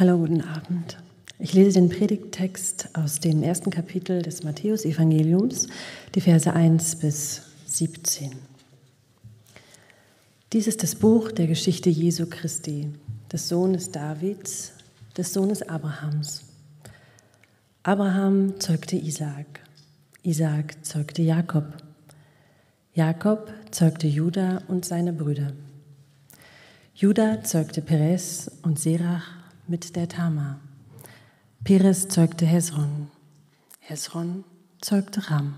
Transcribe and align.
Hallo, 0.00 0.16
guten 0.16 0.40
Abend. 0.40 0.96
Ich 1.38 1.52
lese 1.52 1.78
den 1.78 1.90
Predigttext 1.90 2.88
aus 2.94 3.20
dem 3.20 3.42
ersten 3.42 3.68
Kapitel 3.68 4.22
des 4.22 4.42
Matthäusevangeliums, 4.42 5.68
die 6.14 6.22
Verse 6.22 6.50
1 6.50 6.96
bis 6.96 7.42
17. 7.66 8.30
Dies 10.54 10.66
ist 10.66 10.82
das 10.82 10.94
Buch 10.94 11.32
der 11.32 11.48
Geschichte 11.48 11.90
Jesu 11.90 12.24
Christi, 12.30 12.88
des 13.30 13.50
Sohnes 13.50 13.90
Davids, 13.90 14.72
des 15.18 15.34
Sohnes 15.34 15.60
Abrahams. 15.68 16.44
Abraham 17.82 18.58
zeugte 18.58 18.96
Isaak, 18.96 19.60
Isaak 20.22 20.82
zeugte 20.82 21.20
Jakob, 21.20 21.76
Jakob 22.94 23.52
zeugte 23.70 24.06
Juda 24.06 24.62
und 24.66 24.86
seine 24.86 25.12
Brüder. 25.12 25.52
Juda 26.94 27.44
zeugte 27.44 27.82
Perez 27.82 28.50
und 28.62 28.78
Serach 28.78 29.39
mit 29.70 29.94
der 29.94 30.08
Tama. 30.08 30.58
Perez 31.62 32.08
zeugte 32.08 32.44
Hezron. 32.44 33.06
Hezron 33.78 34.44
zeugte 34.80 35.30
Ram. 35.30 35.54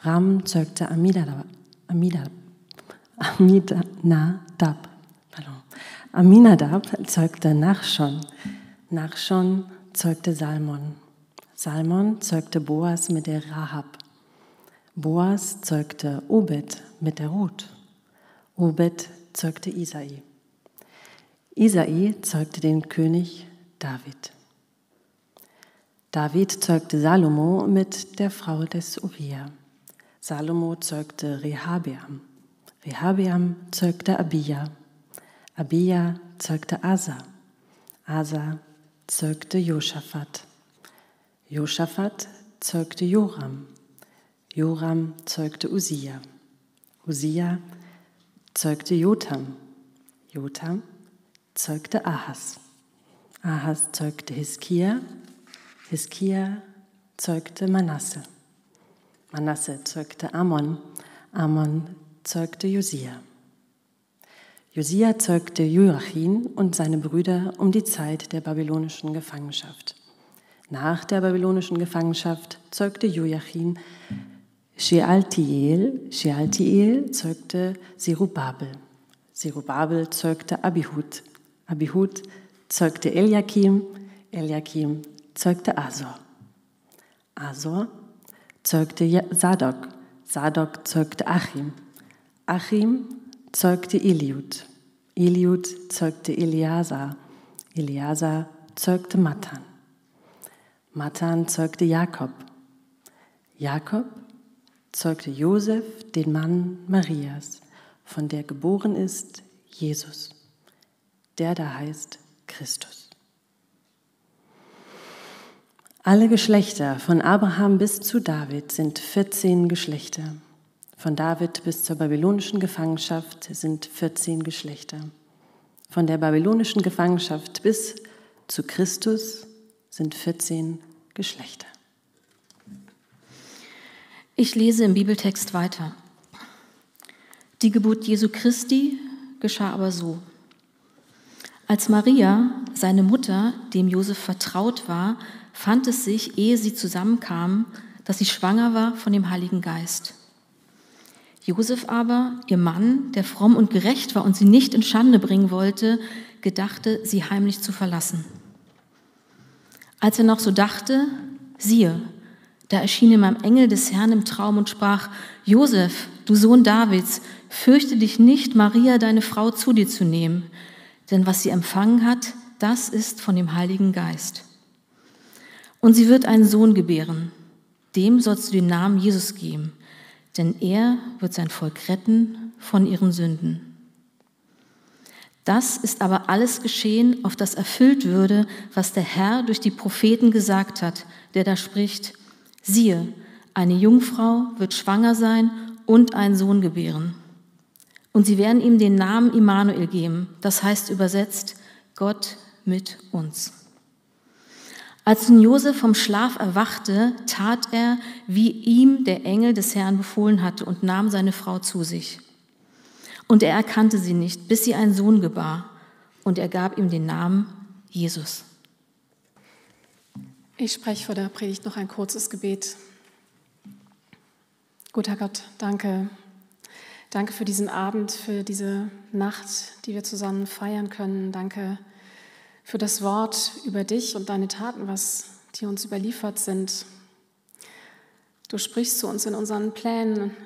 Ram 0.00 0.46
zeugte 0.46 0.90
Amidadab. 0.90 1.44
Amidadab. 1.88 2.32
Aminadab. 3.18 4.88
Pardon. 5.30 5.56
Aminadab 6.12 6.86
zeugte 7.06 7.54
Nachschon. 7.54 8.22
Nachschon 8.88 9.66
zeugte 9.92 10.32
Salmon. 10.32 10.94
Salmon 11.54 12.22
zeugte 12.22 12.60
Boas 12.60 13.10
mit 13.10 13.26
der 13.26 13.42
Rahab. 13.50 13.98
Boas 14.94 15.60
zeugte 15.60 16.22
Obed 16.28 16.82
mit 16.98 17.18
der 17.18 17.28
Ruth. 17.28 17.68
Obed 18.56 19.10
zeugte 19.34 19.68
Isai. 19.68 20.22
Isai 21.60 22.14
zeugte 22.22 22.62
den 22.62 22.88
König 22.88 23.46
David. 23.78 24.32
David 26.10 26.52
zeugte 26.64 26.98
Salomo 26.98 27.66
mit 27.66 28.18
der 28.18 28.30
Frau 28.30 28.64
des 28.64 28.96
Uriah. 28.96 29.52
Salomo 30.22 30.76
zeugte 30.76 31.42
Rehabeam. 31.42 32.22
Rehabeam 32.86 33.56
zeugte 33.72 34.18
Abia. 34.18 34.70
Abia 35.54 36.18
zeugte 36.38 36.82
Asa. 36.82 37.18
Asa 38.06 38.58
zeugte 39.06 39.58
Josaphat. 39.58 40.46
Josaphat 41.50 42.26
zeugte 42.60 43.04
Joram. 43.04 43.66
Joram 44.54 45.12
zeugte 45.26 45.68
Usia. 45.68 46.22
Usia 47.06 47.58
zeugte 48.54 48.94
Jotam. 48.94 49.56
Jotam 50.32 50.82
zeugte 51.54 52.06
Ahas. 52.06 52.60
Ahas 53.42 53.92
zeugte 53.92 54.34
Hiskia. 54.34 55.00
Hiskia 55.90 56.62
zeugte 57.16 57.68
Manasse. 57.68 58.22
Manasse 59.32 59.84
zeugte 59.84 60.34
Ammon. 60.34 60.78
Ammon 61.32 61.94
zeugte 62.24 62.66
Josia. 62.66 63.20
Josia 64.72 65.18
zeugte 65.18 65.62
Joachim 65.62 66.46
und 66.54 66.76
seine 66.76 66.98
Brüder 66.98 67.52
um 67.58 67.72
die 67.72 67.84
Zeit 67.84 68.32
der 68.32 68.40
babylonischen 68.40 69.12
Gefangenschaft. 69.12 69.96
Nach 70.70 71.04
der 71.04 71.20
babylonischen 71.20 71.78
Gefangenschaft 71.78 72.58
zeugte 72.70 73.06
Joachim 73.08 73.76
Shealtiel, 74.76 76.08
Shealtiel 76.10 77.10
zeugte 77.10 77.74
Zerubabel. 77.96 78.68
Zerubabel 79.32 80.08
zeugte 80.10 80.62
Abihud. 80.62 81.22
Abihud 81.70 82.22
zeugte 82.68 83.14
Eliakim. 83.14 83.82
Eliakim 84.32 85.02
zeugte 85.34 85.78
Asor. 85.78 86.18
Asor 87.36 87.86
zeugte 88.64 89.24
Sadok. 89.32 89.88
Sadok 90.24 90.86
zeugte 90.86 91.26
Achim. 91.26 91.72
Achim 92.46 93.06
zeugte 93.52 93.96
Eliud. 93.96 94.66
Eliud 95.14 95.66
zeugte 95.92 96.32
Eliasa. 96.36 97.16
Eliasa 97.74 98.48
zeugte 98.74 99.16
Matan. 99.18 99.62
Matan 100.92 101.46
zeugte 101.46 101.84
Jakob. 101.84 102.30
Jakob 103.58 104.06
zeugte 104.90 105.30
Josef 105.30 105.84
den 106.12 106.32
Mann 106.32 106.78
Marias, 106.88 107.60
von 108.04 108.26
der 108.26 108.42
geboren 108.42 108.96
ist 108.96 109.42
Jesus, 109.68 110.30
der 111.38 111.54
da 111.54 111.74
heißt 111.74 112.18
Christus. 112.46 113.10
Alle 116.02 116.28
Geschlechter 116.28 116.98
von 116.98 117.20
Abraham 117.20 117.78
bis 117.78 118.00
zu 118.00 118.20
David 118.20 118.72
sind 118.72 118.98
14 118.98 119.68
Geschlechter. 119.68 120.34
Von 120.96 121.14
David 121.14 121.62
bis 121.64 121.84
zur 121.84 121.96
babylonischen 121.96 122.58
Gefangenschaft 122.58 123.48
sind 123.52 123.86
14 123.86 124.42
Geschlechter. 124.42 124.98
Von 125.90 126.06
der 126.06 126.18
babylonischen 126.18 126.82
Gefangenschaft 126.82 127.62
bis 127.62 127.96
zu 128.48 128.62
Christus 128.62 129.46
sind 129.90 130.14
14 130.14 130.78
Geschlechter. 131.14 131.66
Ich 134.36 134.54
lese 134.54 134.84
im 134.84 134.94
Bibeltext 134.94 135.52
weiter. 135.52 135.94
Die 137.60 137.70
Geburt 137.70 138.04
Jesu 138.04 138.30
Christi 138.30 138.98
geschah 139.40 139.72
aber 139.72 139.92
so. 139.92 140.18
Als 141.70 141.88
Maria, 141.88 142.50
seine 142.74 143.04
Mutter, 143.04 143.54
dem 143.74 143.86
Josef 143.86 144.18
vertraut 144.18 144.88
war, 144.88 145.14
fand 145.52 145.86
es 145.86 146.04
sich, 146.04 146.36
ehe 146.36 146.56
sie 146.56 146.74
zusammenkamen, 146.74 147.64
dass 148.04 148.18
sie 148.18 148.24
schwanger 148.24 148.74
war 148.74 148.96
von 148.96 149.12
dem 149.12 149.30
Heiligen 149.30 149.60
Geist. 149.60 150.14
Josef 151.44 151.88
aber, 151.88 152.32
ihr 152.48 152.56
Mann, 152.56 153.12
der 153.12 153.22
fromm 153.22 153.54
und 153.54 153.70
gerecht 153.70 154.16
war 154.16 154.24
und 154.24 154.34
sie 154.34 154.46
nicht 154.46 154.74
in 154.74 154.82
Schande 154.82 155.20
bringen 155.20 155.52
wollte, 155.52 156.00
gedachte, 156.40 157.02
sie 157.04 157.22
heimlich 157.22 157.60
zu 157.60 157.70
verlassen. 157.70 158.24
Als 160.00 160.18
er 160.18 160.24
noch 160.24 160.40
so 160.40 160.50
dachte, 160.50 161.06
siehe, 161.56 162.02
da 162.68 162.80
erschien 162.80 163.12
ihm 163.12 163.22
ein 163.22 163.44
Engel 163.44 163.68
des 163.68 163.92
Herrn 163.92 164.10
im 164.10 164.24
Traum 164.24 164.58
und 164.58 164.68
sprach, 164.68 165.08
Josef, 165.44 166.08
du 166.24 166.34
Sohn 166.34 166.64
Davids, 166.64 167.22
fürchte 167.48 167.96
dich 167.96 168.18
nicht, 168.18 168.56
Maria, 168.56 168.98
deine 168.98 169.22
Frau, 169.22 169.52
zu 169.52 169.72
dir 169.72 169.86
zu 169.86 170.04
nehmen, 170.04 170.50
denn 171.10 171.26
was 171.26 171.42
sie 171.42 171.50
empfangen 171.50 172.04
hat, 172.04 172.34
das 172.58 172.88
ist 172.88 173.20
von 173.20 173.36
dem 173.36 173.54
Heiligen 173.54 173.92
Geist. 173.92 174.44
Und 175.80 175.94
sie 175.94 176.08
wird 176.08 176.26
einen 176.26 176.46
Sohn 176.46 176.74
gebären, 176.74 177.32
dem 177.96 178.20
sollst 178.20 178.48
du 178.48 178.52
den 178.52 178.66
Namen 178.66 178.98
Jesus 178.98 179.34
geben, 179.34 179.72
denn 180.36 180.60
er 180.60 180.98
wird 181.18 181.34
sein 181.34 181.48
Volk 181.48 181.88
retten 181.88 182.52
von 182.58 182.86
ihren 182.86 183.12
Sünden. 183.12 183.70
Das 185.44 185.78
ist 185.78 186.02
aber 186.02 186.28
alles 186.28 186.62
geschehen, 186.62 187.24
auf 187.24 187.34
das 187.34 187.54
erfüllt 187.54 188.04
würde, 188.04 188.46
was 188.74 188.92
der 188.92 189.02
Herr 189.02 189.42
durch 189.42 189.58
die 189.58 189.70
Propheten 189.70 190.30
gesagt 190.30 190.82
hat, 190.82 191.06
der 191.34 191.44
da 191.44 191.56
spricht, 191.56 192.12
Siehe, 192.62 193.08
eine 193.54 193.74
Jungfrau 193.74 194.48
wird 194.58 194.74
schwanger 194.74 195.14
sein 195.14 195.50
und 195.86 196.14
einen 196.14 196.36
Sohn 196.36 196.60
gebären. 196.60 197.14
Und 198.12 198.26
sie 198.26 198.38
werden 198.38 198.60
ihm 198.60 198.78
den 198.78 198.96
Namen 198.96 199.32
Immanuel 199.32 199.86
geben, 199.86 200.28
das 200.40 200.62
heißt 200.62 200.90
übersetzt 200.90 201.56
Gott 201.94 202.36
mit 202.64 202.98
uns. 203.12 203.52
Als 205.04 205.28
nun 205.28 205.40
Josef 205.40 205.76
vom 205.76 205.94
Schlaf 205.94 206.38
erwachte, 206.38 207.14
tat 207.26 207.72
er, 207.72 207.98
wie 208.26 208.50
ihm 208.50 209.04
der 209.04 209.24
Engel 209.24 209.54
des 209.54 209.74
Herrn 209.74 209.96
befohlen 209.96 210.42
hatte 210.42 210.64
und 210.64 210.82
nahm 210.82 211.10
seine 211.10 211.32
Frau 211.32 211.58
zu 211.58 211.84
sich. 211.84 212.20
Und 213.26 213.42
er 213.42 213.54
erkannte 213.54 213.98
sie 213.98 214.14
nicht, 214.14 214.48
bis 214.48 214.64
sie 214.64 214.74
einen 214.74 214.94
Sohn 214.94 215.20
gebar, 215.20 215.70
und 216.22 216.38
er 216.38 216.48
gab 216.48 216.78
ihm 216.78 216.90
den 216.90 217.06
Namen 217.06 217.46
Jesus. 217.88 218.44
Ich 220.58 220.72
spreche 220.72 221.06
vor 221.06 221.14
der 221.14 221.28
Predigt 221.28 221.64
noch 221.64 221.76
ein 221.76 221.88
kurzes 221.88 222.28
Gebet. 222.28 222.76
Guter 224.92 225.16
Gott, 225.16 225.42
danke. 225.58 226.10
Danke 227.10 227.32
für 227.32 227.44
diesen 227.44 227.68
Abend, 227.68 228.12
für 228.12 228.44
diese 228.44 228.88
Nacht, 229.10 229.84
die 229.84 229.94
wir 229.94 230.04
zusammen 230.04 230.46
feiern 230.46 230.90
können. 230.90 231.32
Danke 231.32 231.76
für 232.62 232.78
das 232.78 233.02
Wort 233.02 233.50
über 233.64 233.82
dich 233.82 234.14
und 234.14 234.28
deine 234.28 234.46
Taten, 234.46 234.86
was 234.86 235.24
die 235.56 235.66
uns 235.66 235.84
überliefert 235.84 236.38
sind. 236.38 236.86
Du 238.48 238.58
sprichst 238.58 239.00
zu 239.00 239.08
uns 239.08 239.26
in 239.26 239.34
unseren 239.34 239.72
Plänen, 239.74 240.36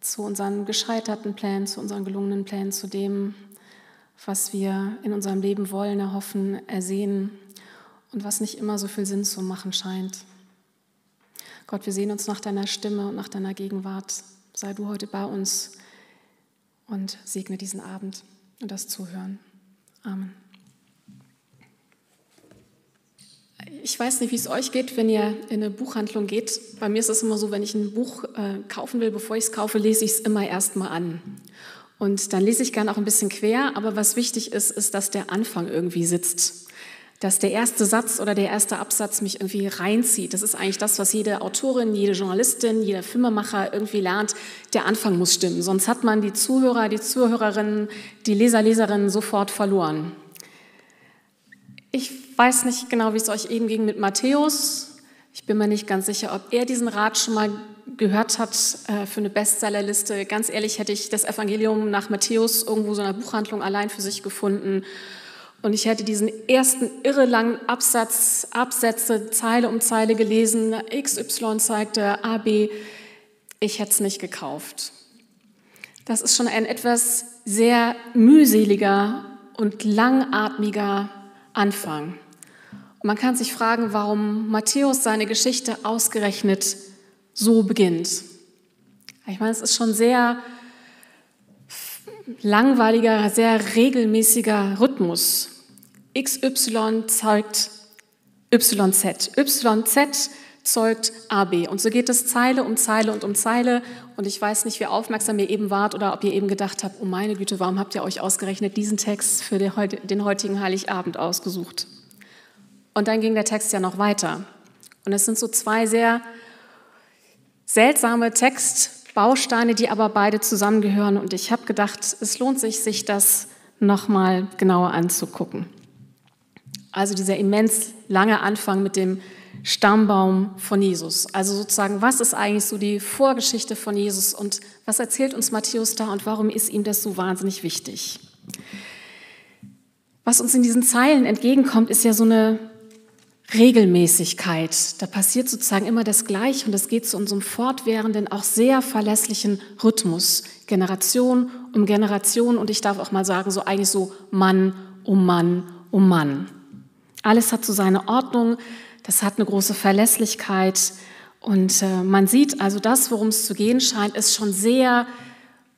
zu 0.00 0.22
unseren 0.22 0.66
gescheiterten 0.66 1.34
Plänen, 1.34 1.66
zu 1.66 1.80
unseren 1.80 2.04
gelungenen 2.04 2.44
Plänen, 2.44 2.70
zu 2.70 2.86
dem, 2.86 3.34
was 4.24 4.52
wir 4.52 4.96
in 5.02 5.12
unserem 5.12 5.40
Leben 5.40 5.72
wollen, 5.72 5.98
erhoffen, 5.98 6.60
ersehen 6.68 7.30
und 8.12 8.22
was 8.22 8.40
nicht 8.40 8.58
immer 8.58 8.78
so 8.78 8.86
viel 8.86 9.04
Sinn 9.04 9.24
zu 9.24 9.42
machen 9.42 9.72
scheint. 9.72 10.18
Gott, 11.66 11.86
wir 11.86 11.92
sehen 11.92 12.12
uns 12.12 12.28
nach 12.28 12.38
deiner 12.38 12.68
Stimme 12.68 13.08
und 13.08 13.16
nach 13.16 13.28
deiner 13.28 13.52
Gegenwart. 13.52 14.22
Sei 14.52 14.72
du 14.74 14.86
heute 14.86 15.08
bei 15.08 15.24
uns 15.24 15.72
und 16.86 17.18
segne 17.24 17.56
diesen 17.56 17.80
Abend 17.80 18.24
und 18.60 18.70
das 18.70 18.88
Zuhören. 18.88 19.38
Amen. 20.02 20.34
Ich 23.82 23.98
weiß 23.98 24.20
nicht, 24.20 24.30
wie 24.30 24.36
es 24.36 24.48
euch 24.48 24.72
geht, 24.72 24.96
wenn 24.96 25.08
ihr 25.08 25.36
in 25.48 25.62
eine 25.62 25.70
Buchhandlung 25.70 26.26
geht. 26.26 26.78
Bei 26.80 26.88
mir 26.88 26.98
ist 26.98 27.08
es 27.08 27.22
immer 27.22 27.38
so, 27.38 27.50
wenn 27.50 27.62
ich 27.62 27.74
ein 27.74 27.92
Buch 27.92 28.24
äh, 28.24 28.58
kaufen 28.68 29.00
will, 29.00 29.10
bevor 29.10 29.36
ich 29.36 29.44
es 29.44 29.52
kaufe, 29.52 29.78
lese 29.78 30.04
ich 30.04 30.12
es 30.12 30.20
immer 30.20 30.46
erstmal 30.46 30.88
an. 30.88 31.20
Und 31.98 32.32
dann 32.32 32.42
lese 32.42 32.62
ich 32.62 32.72
gerne 32.72 32.90
auch 32.90 32.96
ein 32.96 33.04
bisschen 33.04 33.28
quer, 33.28 33.76
aber 33.76 33.96
was 33.96 34.16
wichtig 34.16 34.52
ist, 34.52 34.70
ist, 34.70 34.94
dass 34.94 35.10
der 35.10 35.30
Anfang 35.30 35.68
irgendwie 35.68 36.04
sitzt. 36.04 36.63
Dass 37.24 37.38
der 37.38 37.52
erste 37.52 37.86
Satz 37.86 38.20
oder 38.20 38.34
der 38.34 38.50
erste 38.50 38.78
Absatz 38.78 39.22
mich 39.22 39.40
irgendwie 39.40 39.66
reinzieht. 39.66 40.34
Das 40.34 40.42
ist 40.42 40.54
eigentlich 40.54 40.76
das, 40.76 40.98
was 40.98 41.10
jede 41.14 41.40
Autorin, 41.40 41.94
jede 41.94 42.12
Journalistin, 42.12 42.82
jeder 42.82 43.02
Filmemacher 43.02 43.72
irgendwie 43.72 44.02
lernt. 44.02 44.34
Der 44.74 44.84
Anfang 44.84 45.16
muss 45.16 45.32
stimmen. 45.32 45.62
Sonst 45.62 45.88
hat 45.88 46.04
man 46.04 46.20
die 46.20 46.34
Zuhörer, 46.34 46.90
die 46.90 47.00
Zuhörerinnen, 47.00 47.88
die 48.26 48.34
Leser, 48.34 48.60
Leserinnen 48.60 49.08
sofort 49.08 49.50
verloren. 49.50 50.12
Ich 51.92 52.12
weiß 52.36 52.66
nicht 52.66 52.90
genau, 52.90 53.14
wie 53.14 53.16
es 53.16 53.30
euch 53.30 53.46
eben 53.50 53.68
ging 53.68 53.86
mit 53.86 53.98
Matthäus. 53.98 54.98
Ich 55.32 55.46
bin 55.46 55.56
mir 55.56 55.66
nicht 55.66 55.86
ganz 55.86 56.04
sicher, 56.04 56.34
ob 56.34 56.52
er 56.52 56.66
diesen 56.66 56.88
Rat 56.88 57.16
schon 57.16 57.32
mal 57.32 57.50
gehört 57.96 58.38
hat 58.38 58.50
äh, 58.88 59.06
für 59.06 59.20
eine 59.20 59.30
Bestsellerliste. 59.30 60.26
Ganz 60.26 60.50
ehrlich 60.50 60.78
hätte 60.78 60.92
ich 60.92 61.08
das 61.08 61.24
Evangelium 61.24 61.88
nach 61.88 62.10
Matthäus 62.10 62.64
irgendwo 62.64 62.92
so 62.92 63.00
in 63.00 63.08
einer 63.08 63.18
Buchhandlung 63.18 63.62
allein 63.62 63.88
für 63.88 64.02
sich 64.02 64.22
gefunden. 64.22 64.84
Und 65.64 65.72
ich 65.72 65.86
hätte 65.86 66.04
diesen 66.04 66.30
ersten 66.46 66.90
irre 67.04 67.24
langen 67.24 67.58
Absatz, 67.70 68.48
Absätze, 68.50 69.30
Zeile 69.30 69.70
um 69.70 69.80
Zeile 69.80 70.14
gelesen. 70.14 70.74
XY 70.90 71.56
zeigte 71.56 72.22
AB. 72.22 72.68
Ich 73.60 73.78
hätte 73.78 73.90
es 73.90 74.00
nicht 74.00 74.20
gekauft. 74.20 74.92
Das 76.04 76.20
ist 76.20 76.36
schon 76.36 76.48
ein 76.48 76.66
etwas 76.66 77.40
sehr 77.46 77.96
mühseliger 78.12 79.24
und 79.56 79.84
langatmiger 79.84 81.08
Anfang. 81.54 82.18
Und 82.98 83.04
man 83.04 83.16
kann 83.16 83.34
sich 83.34 83.54
fragen, 83.54 83.94
warum 83.94 84.48
Matthäus 84.48 85.02
seine 85.02 85.24
Geschichte 85.24 85.78
ausgerechnet 85.82 86.76
so 87.32 87.62
beginnt. 87.62 88.22
Ich 89.26 89.40
meine, 89.40 89.52
es 89.52 89.62
ist 89.62 89.74
schon 89.74 89.94
sehr 89.94 90.36
langweiliger, 92.42 93.30
sehr 93.30 93.74
regelmäßiger 93.74 94.78
Rhythmus. 94.78 95.52
XY 96.16 97.06
zeugt 97.06 97.70
YZ. 98.52 99.32
YZ 99.36 100.30
zeugt 100.64 101.12
AB. 101.28 101.68
Und 101.68 101.80
so 101.80 101.90
geht 101.90 102.08
es 102.08 102.26
Zeile 102.26 102.64
um 102.64 102.76
Zeile 102.76 103.12
und 103.12 103.22
um 103.22 103.34
Zeile. 103.34 103.82
Und 104.16 104.26
ich 104.26 104.40
weiß 104.40 104.64
nicht, 104.64 104.80
wie 104.80 104.86
aufmerksam 104.86 105.38
ihr 105.38 105.50
eben 105.50 105.70
wart 105.70 105.94
oder 105.94 106.14
ob 106.14 106.24
ihr 106.24 106.32
eben 106.32 106.48
gedacht 106.48 106.82
habt, 106.82 106.96
oh 107.00 107.04
meine 107.04 107.34
Güte, 107.34 107.60
warum 107.60 107.78
habt 107.78 107.94
ihr 107.94 108.02
euch 108.02 108.20
ausgerechnet 108.20 108.76
diesen 108.76 108.96
Text 108.96 109.42
für 109.42 109.58
den 109.58 110.24
heutigen 110.24 110.60
Heiligabend 110.60 111.18
ausgesucht? 111.18 111.86
Und 112.94 113.08
dann 113.08 113.20
ging 113.20 113.34
der 113.34 113.44
Text 113.44 113.72
ja 113.72 113.80
noch 113.80 113.98
weiter. 113.98 114.44
Und 115.04 115.12
es 115.12 115.26
sind 115.26 115.38
so 115.38 115.48
zwei 115.48 115.86
sehr 115.86 116.22
seltsame 117.66 118.30
Textbausteine, 118.32 119.74
die 119.74 119.90
aber 119.90 120.08
beide 120.08 120.40
zusammengehören. 120.40 121.18
Und 121.18 121.32
ich 121.34 121.52
habe 121.52 121.66
gedacht, 121.66 122.00
es 122.20 122.38
lohnt 122.38 122.60
sich, 122.60 122.80
sich 122.80 123.04
das 123.04 123.48
nochmal 123.80 124.46
genauer 124.56 124.92
anzugucken. 124.92 125.66
Also 126.94 127.14
dieser 127.14 127.36
immens 127.36 127.92
lange 128.06 128.38
Anfang 128.38 128.84
mit 128.84 128.94
dem 128.94 129.20
Stammbaum 129.64 130.50
von 130.58 130.80
Jesus. 130.80 131.26
Also 131.34 131.56
sozusagen, 131.56 132.02
was 132.02 132.20
ist 132.20 132.34
eigentlich 132.34 132.64
so 132.66 132.78
die 132.78 133.00
Vorgeschichte 133.00 133.74
von 133.74 133.96
Jesus 133.96 134.32
und 134.32 134.60
was 134.84 135.00
erzählt 135.00 135.34
uns 135.34 135.50
Matthäus 135.50 135.96
da 135.96 136.12
und 136.12 136.24
warum 136.24 136.48
ist 136.50 136.70
ihm 136.70 136.84
das 136.84 137.02
so 137.02 137.16
wahnsinnig 137.16 137.64
wichtig? 137.64 138.20
Was 140.22 140.40
uns 140.40 140.54
in 140.54 140.62
diesen 140.62 140.84
Zeilen 140.84 141.26
entgegenkommt, 141.26 141.90
ist 141.90 142.04
ja 142.04 142.12
so 142.12 142.22
eine 142.22 142.60
Regelmäßigkeit. 143.52 145.02
Da 145.02 145.06
passiert 145.06 145.48
sozusagen 145.48 145.86
immer 145.86 146.04
das 146.04 146.24
Gleiche 146.24 146.66
und 146.66 146.74
es 146.74 146.86
geht 146.86 147.08
zu 147.08 147.16
unserem 147.16 147.42
fortwährenden, 147.42 148.30
auch 148.30 148.44
sehr 148.44 148.82
verlässlichen 148.82 149.60
Rhythmus. 149.82 150.44
Generation 150.68 151.50
um 151.74 151.86
Generation 151.86 152.56
und 152.56 152.70
ich 152.70 152.80
darf 152.80 153.00
auch 153.00 153.10
mal 153.10 153.24
sagen, 153.24 153.50
so 153.50 153.64
eigentlich 153.64 153.88
so 153.88 154.12
Mann 154.30 154.74
um 155.02 155.26
Mann 155.26 155.64
um 155.90 156.08
Mann. 156.08 156.46
Alles 157.24 157.52
hat 157.52 157.64
so 157.64 157.72
seine 157.72 158.06
Ordnung, 158.06 158.56
das 159.02 159.24
hat 159.24 159.38
eine 159.38 159.46
große 159.46 159.74
Verlässlichkeit 159.74 160.92
und 161.40 161.82
äh, 161.82 162.02
man 162.02 162.28
sieht 162.28 162.60
also 162.60 162.78
das, 162.78 163.10
worum 163.10 163.28
es 163.28 163.46
zu 163.46 163.54
gehen 163.54 163.80
scheint, 163.80 164.16
ist 164.16 164.34
schon 164.34 164.52
sehr 164.52 165.06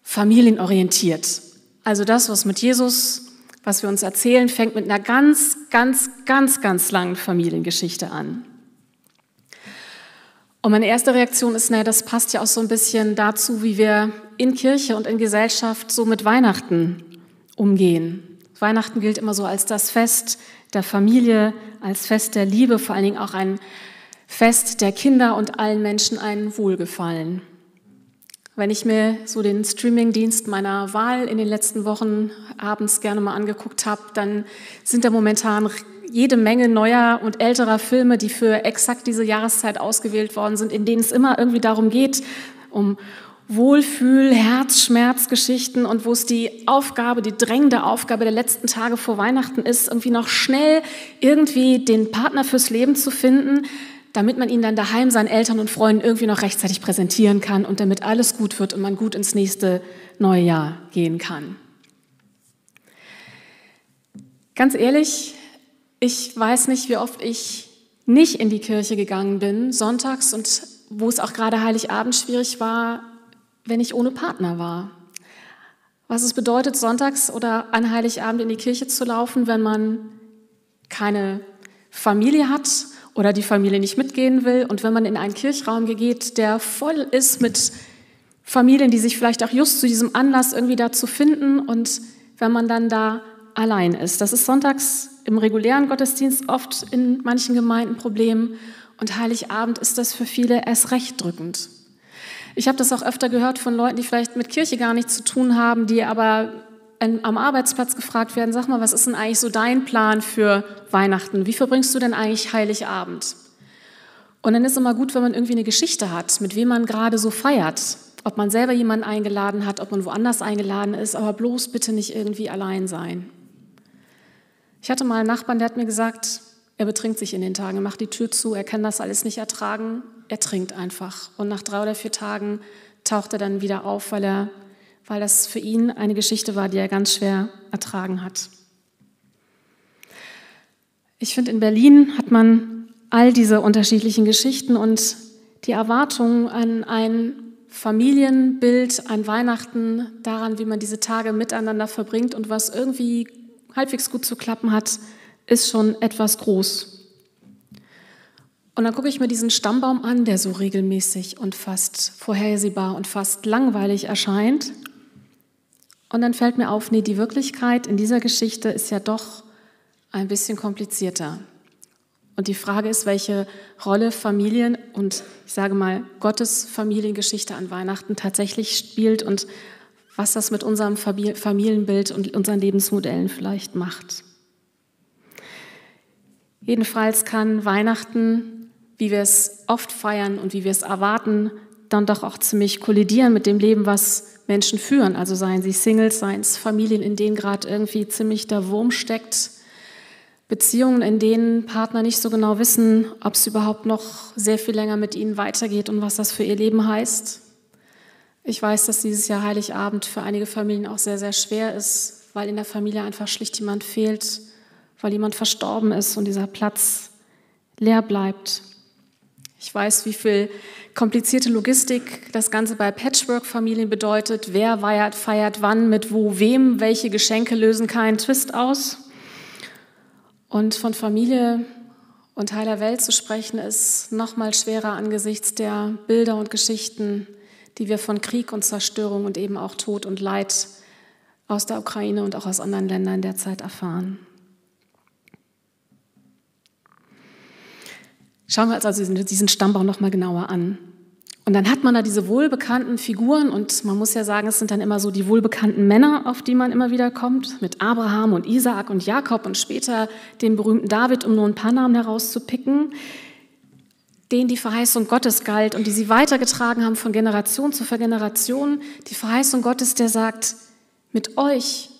familienorientiert. 0.02 1.40
Also 1.82 2.04
das, 2.04 2.28
was 2.28 2.44
mit 2.44 2.60
Jesus 2.60 3.26
was 3.66 3.82
wir 3.82 3.88
uns 3.88 4.04
erzählen, 4.04 4.48
fängt 4.48 4.76
mit 4.76 4.84
einer 4.84 5.00
ganz, 5.00 5.58
ganz, 5.70 6.08
ganz, 6.24 6.60
ganz 6.60 6.92
langen 6.92 7.16
Familiengeschichte 7.16 8.12
an. 8.12 8.44
Und 10.62 10.70
meine 10.70 10.86
erste 10.86 11.14
Reaktion 11.14 11.56
ist, 11.56 11.72
naja, 11.72 11.82
das 11.82 12.04
passt 12.04 12.32
ja 12.32 12.42
auch 12.42 12.46
so 12.46 12.60
ein 12.60 12.68
bisschen 12.68 13.16
dazu, 13.16 13.64
wie 13.64 13.76
wir 13.76 14.12
in 14.36 14.54
Kirche 14.54 14.96
und 14.96 15.08
in 15.08 15.18
Gesellschaft 15.18 15.90
so 15.90 16.04
mit 16.04 16.24
Weihnachten 16.24 17.02
umgehen. 17.56 18.38
Weihnachten 18.60 19.00
gilt 19.00 19.18
immer 19.18 19.34
so 19.34 19.44
als 19.44 19.64
das 19.64 19.90
Fest 19.90 20.38
der 20.72 20.82
Familie, 20.82 21.52
als 21.80 22.06
Fest 22.06 22.34
der 22.34 22.44
Liebe, 22.44 22.78
vor 22.78 22.94
allen 22.94 23.04
Dingen 23.04 23.18
auch 23.18 23.34
ein 23.34 23.58
Fest 24.26 24.80
der 24.80 24.92
Kinder 24.92 25.36
und 25.36 25.58
allen 25.58 25.82
Menschen 25.82 26.18
ein 26.18 26.56
Wohlgefallen. 26.58 27.42
Wenn 28.56 28.70
ich 28.70 28.84
mir 28.84 29.18
so 29.26 29.42
den 29.42 29.64
Streamingdienst 29.64 30.48
meiner 30.48 30.94
Wahl 30.94 31.28
in 31.28 31.36
den 31.36 31.46
letzten 31.46 31.84
Wochen 31.84 32.30
abends 32.56 33.00
gerne 33.00 33.20
mal 33.20 33.34
angeguckt 33.34 33.84
habe, 33.84 34.00
dann 34.14 34.46
sind 34.82 35.04
da 35.04 35.10
momentan 35.10 35.68
jede 36.10 36.38
Menge 36.38 36.68
neuer 36.68 37.20
und 37.22 37.42
älterer 37.42 37.78
Filme, 37.78 38.16
die 38.16 38.30
für 38.30 38.64
exakt 38.64 39.06
diese 39.06 39.24
Jahreszeit 39.24 39.78
ausgewählt 39.78 40.36
worden 40.36 40.56
sind, 40.56 40.72
in 40.72 40.86
denen 40.86 41.00
es 41.00 41.12
immer 41.12 41.38
irgendwie 41.38 41.60
darum 41.60 41.90
geht, 41.90 42.22
um 42.70 42.96
Wohlfühl, 43.48 44.34
Herzschmerzgeschichten 44.34 45.86
und 45.86 46.04
wo 46.04 46.12
es 46.12 46.26
die 46.26 46.66
Aufgabe, 46.66 47.22
die 47.22 47.36
drängende 47.36 47.84
Aufgabe 47.84 48.24
der 48.24 48.32
letzten 48.32 48.66
Tage 48.66 48.96
vor 48.96 49.18
Weihnachten 49.18 49.60
ist, 49.60 49.88
irgendwie 49.88 50.10
noch 50.10 50.26
schnell 50.26 50.82
irgendwie 51.20 51.84
den 51.84 52.10
Partner 52.10 52.42
fürs 52.42 52.70
Leben 52.70 52.96
zu 52.96 53.12
finden, 53.12 53.66
damit 54.12 54.36
man 54.36 54.48
ihn 54.48 54.62
dann 54.62 54.74
daheim 54.74 55.10
seinen 55.10 55.28
Eltern 55.28 55.60
und 55.60 55.70
Freunden 55.70 56.02
irgendwie 56.02 56.26
noch 56.26 56.42
rechtzeitig 56.42 56.80
präsentieren 56.80 57.40
kann 57.40 57.64
und 57.64 57.78
damit 57.78 58.02
alles 58.02 58.36
gut 58.36 58.58
wird 58.58 58.74
und 58.74 58.80
man 58.80 58.96
gut 58.96 59.14
ins 59.14 59.34
nächste 59.34 59.80
neue 60.18 60.42
Jahr 60.42 60.78
gehen 60.90 61.18
kann. 61.18 61.56
Ganz 64.56 64.74
ehrlich, 64.74 65.34
ich 66.00 66.36
weiß 66.36 66.66
nicht, 66.68 66.88
wie 66.88 66.96
oft 66.96 67.22
ich 67.22 67.68
nicht 68.06 68.36
in 68.36 68.50
die 68.50 68.58
Kirche 68.58 68.96
gegangen 68.96 69.38
bin, 69.38 69.72
sonntags 69.72 70.32
und 70.32 70.62
wo 70.88 71.08
es 71.08 71.20
auch 71.20 71.32
gerade 71.32 71.62
Heiligabend 71.62 72.14
schwierig 72.14 72.58
war, 72.58 73.02
wenn 73.66 73.80
ich 73.80 73.94
ohne 73.94 74.10
Partner 74.10 74.58
war. 74.58 74.90
Was 76.08 76.22
es 76.22 76.34
bedeutet, 76.34 76.76
sonntags 76.76 77.30
oder 77.30 77.74
an 77.74 77.90
Heiligabend 77.90 78.40
in 78.40 78.48
die 78.48 78.56
Kirche 78.56 78.86
zu 78.86 79.04
laufen, 79.04 79.46
wenn 79.46 79.60
man 79.60 79.98
keine 80.88 81.40
Familie 81.90 82.48
hat 82.48 82.68
oder 83.14 83.32
die 83.32 83.42
Familie 83.42 83.80
nicht 83.80 83.98
mitgehen 83.98 84.44
will. 84.44 84.66
Und 84.68 84.82
wenn 84.82 84.92
man 84.92 85.04
in 85.04 85.16
einen 85.16 85.34
Kirchraum 85.34 85.86
geht, 85.86 86.38
der 86.38 86.60
voll 86.60 87.06
ist 87.10 87.40
mit 87.40 87.72
Familien, 88.42 88.90
die 88.90 88.98
sich 88.98 89.18
vielleicht 89.18 89.42
auch 89.42 89.50
just 89.50 89.80
zu 89.80 89.88
diesem 89.88 90.14
Anlass 90.14 90.52
irgendwie 90.52 90.76
dazu 90.76 91.08
finden 91.08 91.58
und 91.58 92.00
wenn 92.38 92.52
man 92.52 92.68
dann 92.68 92.88
da 92.88 93.22
allein 93.54 93.94
ist. 93.94 94.20
Das 94.20 94.32
ist 94.32 94.44
sonntags 94.44 95.10
im 95.24 95.38
regulären 95.38 95.88
Gottesdienst 95.88 96.48
oft 96.48 96.84
in 96.92 97.22
manchen 97.24 97.56
Gemeinden 97.56 97.94
ein 97.94 97.98
Problem 97.98 98.54
und 99.00 99.18
Heiligabend 99.18 99.78
ist 99.78 99.98
das 99.98 100.12
für 100.12 100.26
viele 100.26 100.64
erst 100.64 100.92
recht 100.92 101.20
drückend. 101.20 101.68
Ich 102.56 102.68
habe 102.68 102.78
das 102.78 102.90
auch 102.90 103.02
öfter 103.02 103.28
gehört 103.28 103.58
von 103.58 103.76
Leuten, 103.76 103.96
die 103.96 104.02
vielleicht 104.02 104.34
mit 104.34 104.48
Kirche 104.48 104.78
gar 104.78 104.94
nichts 104.94 105.16
zu 105.18 105.24
tun 105.24 105.56
haben, 105.56 105.86
die 105.86 106.02
aber 106.02 106.52
am 106.98 107.36
Arbeitsplatz 107.36 107.94
gefragt 107.94 108.34
werden, 108.34 108.54
sag 108.54 108.66
mal, 108.66 108.80
was 108.80 108.94
ist 108.94 109.06
denn 109.06 109.14
eigentlich 109.14 109.38
so 109.38 109.50
dein 109.50 109.84
Plan 109.84 110.22
für 110.22 110.64
Weihnachten? 110.90 111.44
Wie 111.44 111.52
verbringst 111.52 111.94
du 111.94 111.98
denn 111.98 112.14
eigentlich 112.14 112.54
Heiligabend? 112.54 113.36
Und 114.40 114.54
dann 114.54 114.64
ist 114.64 114.78
immer 114.78 114.94
gut, 114.94 115.14
wenn 115.14 115.20
man 115.20 115.34
irgendwie 115.34 115.52
eine 115.52 115.64
Geschichte 115.64 116.10
hat, 116.10 116.40
mit 116.40 116.56
wem 116.56 116.68
man 116.68 116.86
gerade 116.86 117.18
so 117.18 117.30
feiert. 117.30 117.98
Ob 118.24 118.38
man 118.38 118.48
selber 118.48 118.72
jemanden 118.72 119.04
eingeladen 119.04 119.66
hat, 119.66 119.78
ob 119.80 119.90
man 119.90 120.06
woanders 120.06 120.40
eingeladen 120.40 120.94
ist, 120.94 121.14
aber 121.14 121.34
bloß 121.34 121.68
bitte 121.68 121.92
nicht 121.92 122.16
irgendwie 122.16 122.48
allein 122.48 122.88
sein. 122.88 123.28
Ich 124.80 124.90
hatte 124.90 125.04
mal 125.04 125.16
einen 125.16 125.28
Nachbarn, 125.28 125.58
der 125.58 125.66
hat 125.66 125.76
mir 125.76 125.84
gesagt, 125.84 126.40
er 126.78 126.86
betrinkt 126.86 127.18
sich 127.18 127.34
in 127.34 127.40
den 127.40 127.54
Tagen, 127.54 127.82
macht 127.82 128.00
die 128.00 128.08
Tür 128.08 128.30
zu, 128.30 128.54
er 128.54 128.64
kann 128.64 128.82
das 128.82 129.00
alles 129.00 129.24
nicht 129.24 129.38
ertragen, 129.38 130.02
er 130.28 130.40
trinkt 130.40 130.72
einfach. 130.72 131.30
Und 131.36 131.48
nach 131.48 131.62
drei 131.62 131.82
oder 131.82 131.94
vier 131.94 132.12
Tagen 132.12 132.60
taucht 133.04 133.32
er 133.32 133.38
dann 133.38 133.60
wieder 133.60 133.84
auf, 133.84 134.12
weil 134.12 134.24
er 134.24 134.50
weil 135.06 135.20
das 135.20 135.46
für 135.46 135.60
ihn 135.60 135.90
eine 135.90 136.14
Geschichte 136.14 136.54
war, 136.54 136.68
die 136.68 136.78
er 136.78 136.88
ganz 136.88 137.14
schwer 137.14 137.48
ertragen 137.70 138.22
hat. 138.22 138.50
Ich 141.18 141.34
finde, 141.34 141.52
in 141.52 141.60
Berlin 141.60 142.18
hat 142.18 142.30
man 142.30 142.88
all 143.08 143.32
diese 143.32 143.60
unterschiedlichen 143.60 144.24
Geschichten 144.24 144.76
und 144.76 145.16
die 145.64 145.72
Erwartungen 145.72 146.48
an 146.48 146.84
ein 146.84 147.34
Familienbild, 147.68 149.08
an 149.08 149.26
Weihnachten, 149.26 150.08
daran, 150.22 150.58
wie 150.58 150.64
man 150.64 150.78
diese 150.78 151.00
Tage 151.00 151.32
miteinander 151.32 151.88
verbringt 151.88 152.34
und 152.34 152.48
was 152.48 152.68
irgendwie 152.68 153.28
halbwegs 153.74 154.10
gut 154.10 154.24
zu 154.24 154.36
klappen 154.36 154.72
hat, 154.72 154.98
ist 155.46 155.68
schon 155.68 156.00
etwas 156.02 156.38
groß. 156.38 156.96
Und 158.74 158.84
dann 158.84 158.94
gucke 158.94 159.08
ich 159.08 159.20
mir 159.20 159.28
diesen 159.28 159.50
Stammbaum 159.50 160.04
an, 160.04 160.26
der 160.26 160.36
so 160.36 160.52
regelmäßig 160.52 161.38
und 161.38 161.54
fast 161.54 162.12
vorhersehbar 162.18 162.94
und 162.94 163.06
fast 163.06 163.46
langweilig 163.46 164.04
erscheint. 164.04 164.72
Und 166.10 166.20
dann 166.20 166.34
fällt 166.34 166.58
mir 166.58 166.70
auf, 166.70 166.90
nee, 166.90 167.00
die 167.00 167.16
Wirklichkeit 167.16 167.86
in 167.86 167.96
dieser 167.96 168.20
Geschichte 168.20 168.68
ist 168.68 168.90
ja 168.90 169.00
doch 169.00 169.44
ein 170.12 170.28
bisschen 170.28 170.56
komplizierter. 170.58 171.40
Und 172.36 172.48
die 172.48 172.54
Frage 172.54 172.90
ist, 172.90 173.06
welche 173.06 173.46
Rolle 173.84 174.12
Familien 174.12 174.76
und 174.92 175.24
ich 175.46 175.52
sage 175.54 175.74
mal 175.74 176.04
Gottes 176.20 176.66
Familiengeschichte 176.66 177.54
an 177.54 177.70
Weihnachten 177.70 178.14
tatsächlich 178.14 178.76
spielt 178.76 179.22
und 179.22 179.46
was 180.16 180.34
das 180.34 180.50
mit 180.50 180.62
unserem 180.62 180.96
Familienbild 180.98 182.10
und 182.10 182.36
unseren 182.36 182.60
Lebensmodellen 182.60 183.28
vielleicht 183.28 183.74
macht. 183.74 184.22
Jedenfalls 186.66 187.24
kann 187.24 187.64
Weihnachten, 187.64 188.70
wie 188.98 189.10
wir 189.12 189.20
es 189.20 189.64
oft 189.68 189.92
feiern 189.92 190.38
und 190.38 190.52
wie 190.52 190.64
wir 190.64 190.72
es 190.72 190.82
erwarten, 190.82 191.52
dann 191.88 192.06
doch 192.06 192.24
auch 192.24 192.38
ziemlich 192.38 192.80
kollidieren 192.80 193.32
mit 193.32 193.46
dem 193.46 193.60
Leben, 193.60 193.86
was 193.86 194.34
Menschen 194.48 194.78
führen. 194.78 195.14
Also 195.14 195.36
seien 195.36 195.62
sie 195.62 195.70
Singles, 195.70 196.18
seien 196.18 196.40
es 196.40 196.56
Familien, 196.56 197.02
in 197.02 197.14
denen 197.14 197.36
gerade 197.36 197.68
irgendwie 197.68 198.08
ziemlich 198.08 198.48
der 198.48 198.68
Wurm 198.68 198.90
steckt, 198.90 199.50
Beziehungen, 200.48 201.02
in 201.02 201.20
denen 201.20 201.66
Partner 201.66 202.02
nicht 202.02 202.18
so 202.18 202.30
genau 202.30 202.58
wissen, 202.58 203.06
ob 203.22 203.34
es 203.34 203.46
überhaupt 203.46 203.86
noch 203.86 204.02
sehr 204.36 204.58
viel 204.58 204.74
länger 204.74 204.96
mit 204.96 205.14
ihnen 205.14 205.36
weitergeht 205.36 205.88
und 205.88 206.00
was 206.00 206.16
das 206.16 206.32
für 206.32 206.44
ihr 206.44 206.56
Leben 206.56 206.86
heißt. 206.86 207.42
Ich 208.44 208.62
weiß, 208.62 208.86
dass 208.86 209.02
dieses 209.02 209.26
Jahr 209.28 209.42
Heiligabend 209.42 210.04
für 210.04 210.22
einige 210.22 210.46
Familien 210.46 210.86
auch 210.86 210.98
sehr, 210.98 211.18
sehr 211.18 211.32
schwer 211.32 211.74
ist, 211.74 212.28
weil 212.32 212.48
in 212.48 212.56
der 212.56 212.64
Familie 212.64 213.02
einfach 213.02 213.26
schlicht 213.26 213.58
jemand 213.58 213.82
fehlt, 213.82 214.40
weil 215.00 215.12
jemand 215.12 215.34
verstorben 215.34 215.92
ist 215.92 216.16
und 216.16 216.24
dieser 216.24 216.46
Platz 216.46 217.10
leer 217.78 218.02
bleibt. 218.02 218.62
Ich 219.58 219.74
weiß, 219.74 220.06
wie 220.06 220.12
viel 220.12 220.50
komplizierte 220.94 221.50
Logistik 221.50 222.32
das 222.32 222.50
Ganze 222.50 222.76
bei 222.76 222.90
Patchwork-Familien 222.90 223.90
bedeutet. 223.90 224.52
Wer 224.52 224.78
feiert, 224.78 225.14
feiert 225.14 225.62
wann, 225.62 225.88
mit 225.88 226.12
wo, 226.12 226.38
wem, 226.38 226.80
welche 226.80 227.10
Geschenke 227.10 227.54
lösen 227.54 227.86
keinen 227.86 228.18
Twist 228.18 228.54
aus. 228.54 228.98
Und 230.48 230.74
von 230.74 230.94
Familie 230.94 231.64
und 232.34 232.52
heiler 232.52 232.80
Welt 232.80 233.00
zu 233.00 233.12
sprechen, 233.12 233.58
ist 233.58 234.12
noch 234.12 234.36
mal 234.36 234.54
schwerer 234.54 234.92
angesichts 234.92 235.54
der 235.54 235.98
Bilder 236.06 236.36
und 236.36 236.50
Geschichten, 236.50 237.26
die 237.78 237.88
wir 237.88 237.98
von 237.98 238.20
Krieg 238.20 238.52
und 238.52 238.64
Zerstörung 238.64 239.24
und 239.24 239.36
eben 239.36 239.56
auch 239.56 239.74
Tod 239.74 240.06
und 240.06 240.20
Leid 240.20 240.68
aus 241.48 241.66
der 241.66 241.78
Ukraine 241.78 242.24
und 242.24 242.36
auch 242.36 242.46
aus 242.46 242.60
anderen 242.60 242.88
Ländern 242.88 243.20
derzeit 243.20 243.60
erfahren. 243.60 244.18
Schauen 248.46 248.68
wir 248.68 248.76
uns 248.76 248.86
also 248.86 249.12
diesen 249.12 249.48
Stammbaum 249.48 249.86
noch 249.86 250.00
mal 250.00 250.10
genauer 250.10 250.50
an. 250.50 250.78
Und 251.44 251.52
dann 251.52 251.70
hat 251.70 251.84
man 251.84 251.94
da 251.94 252.02
diese 252.02 252.26
wohlbekannten 252.26 252.98
Figuren 252.98 253.50
und 253.50 253.84
man 253.84 253.96
muss 253.96 254.14
ja 254.14 254.24
sagen, 254.24 254.48
es 254.48 254.58
sind 254.58 254.72
dann 254.72 254.80
immer 254.80 254.98
so 254.98 255.12
die 255.12 255.28
wohlbekannten 255.28 255.86
Männer, 255.86 256.22
auf 256.26 256.42
die 256.42 256.56
man 256.56 256.72
immer 256.72 256.90
wieder 256.90 257.12
kommt, 257.12 257.62
mit 257.62 257.80
Abraham 257.80 258.32
und 258.32 258.46
Isaak 258.46 258.90
und 258.90 259.06
Jakob 259.06 259.46
und 259.46 259.56
später 259.56 260.08
den 260.42 260.56
berühmten 260.56 260.88
David, 260.88 261.24
um 261.24 261.36
nur 261.36 261.46
ein 261.46 261.54
paar 261.54 261.70
Namen 261.70 261.94
herauszupicken, 261.94 262.92
denen 264.32 264.48
die 264.48 264.56
Verheißung 264.56 265.06
Gottes 265.06 265.44
galt 265.44 265.76
und 265.76 265.86
die 265.86 265.92
sie 265.92 266.08
weitergetragen 266.08 266.84
haben 266.84 266.96
von 266.96 267.12
Generation 267.12 267.72
zu 267.72 267.84
Generation. 267.84 268.80
Die 269.08 269.14
Verheißung 269.14 269.62
Gottes, 269.62 269.94
der 269.94 270.08
sagt, 270.08 270.56
mit 271.12 271.38
euch, 271.38 271.90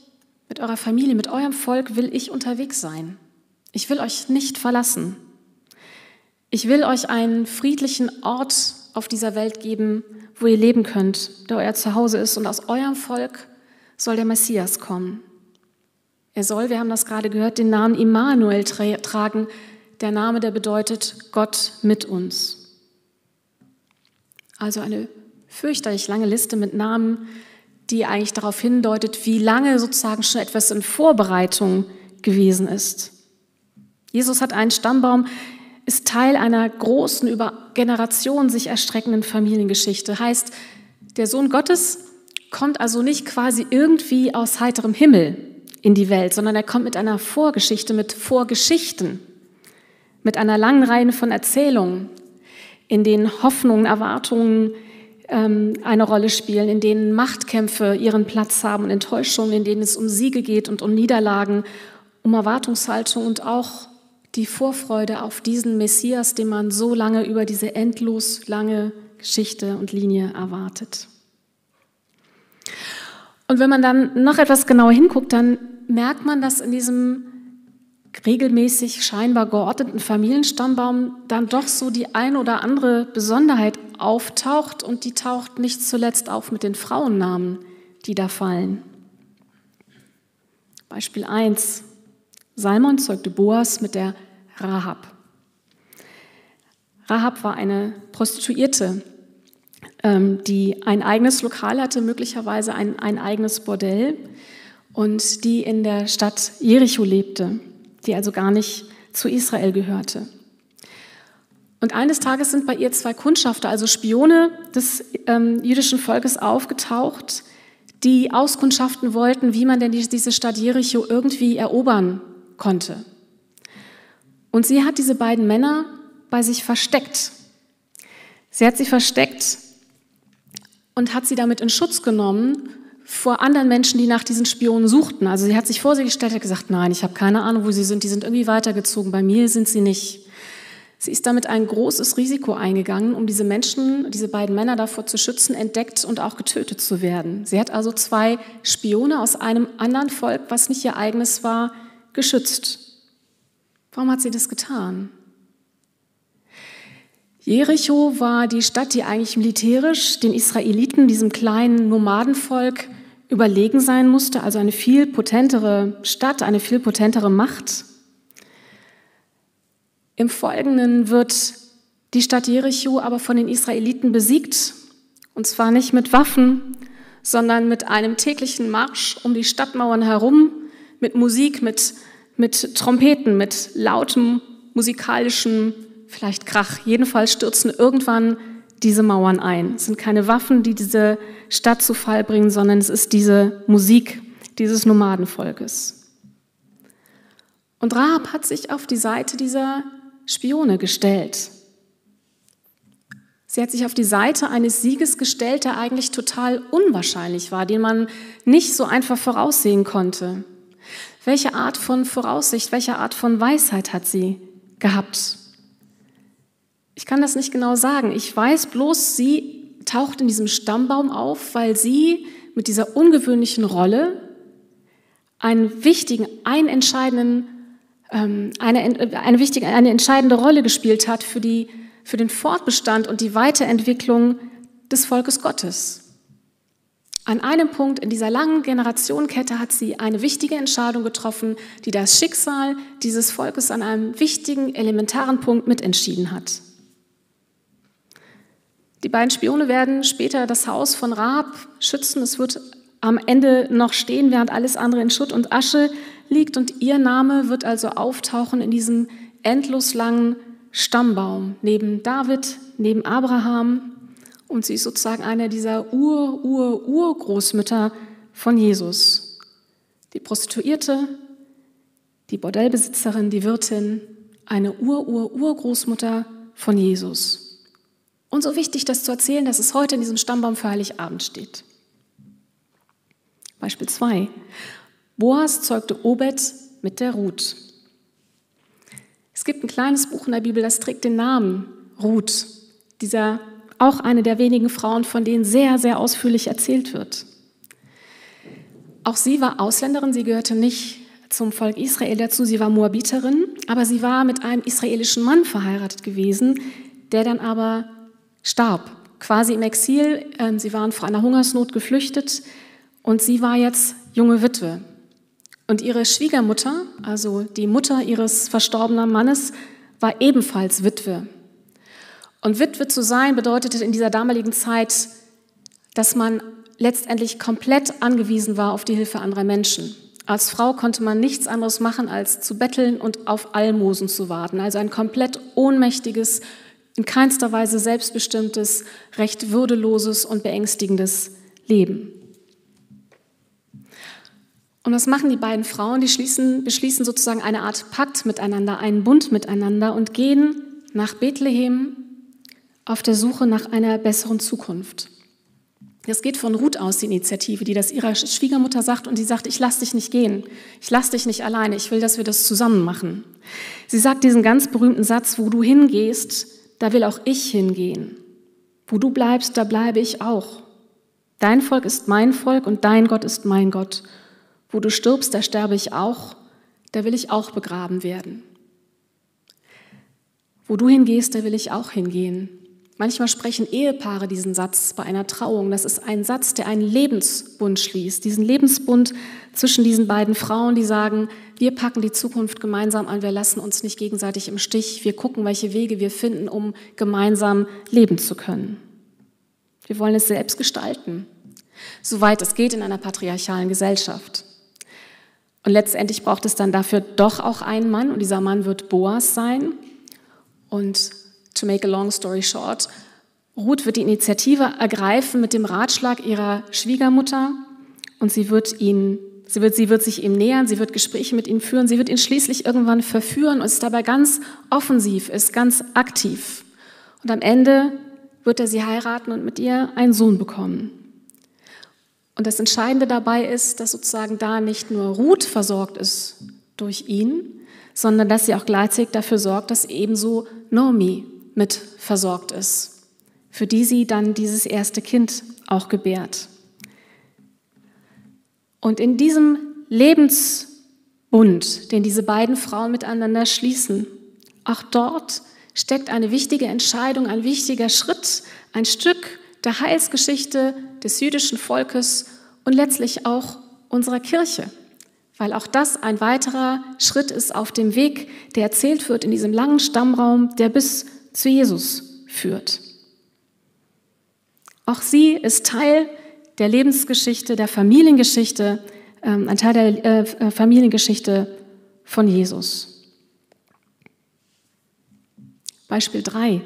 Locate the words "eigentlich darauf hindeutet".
28.05-29.25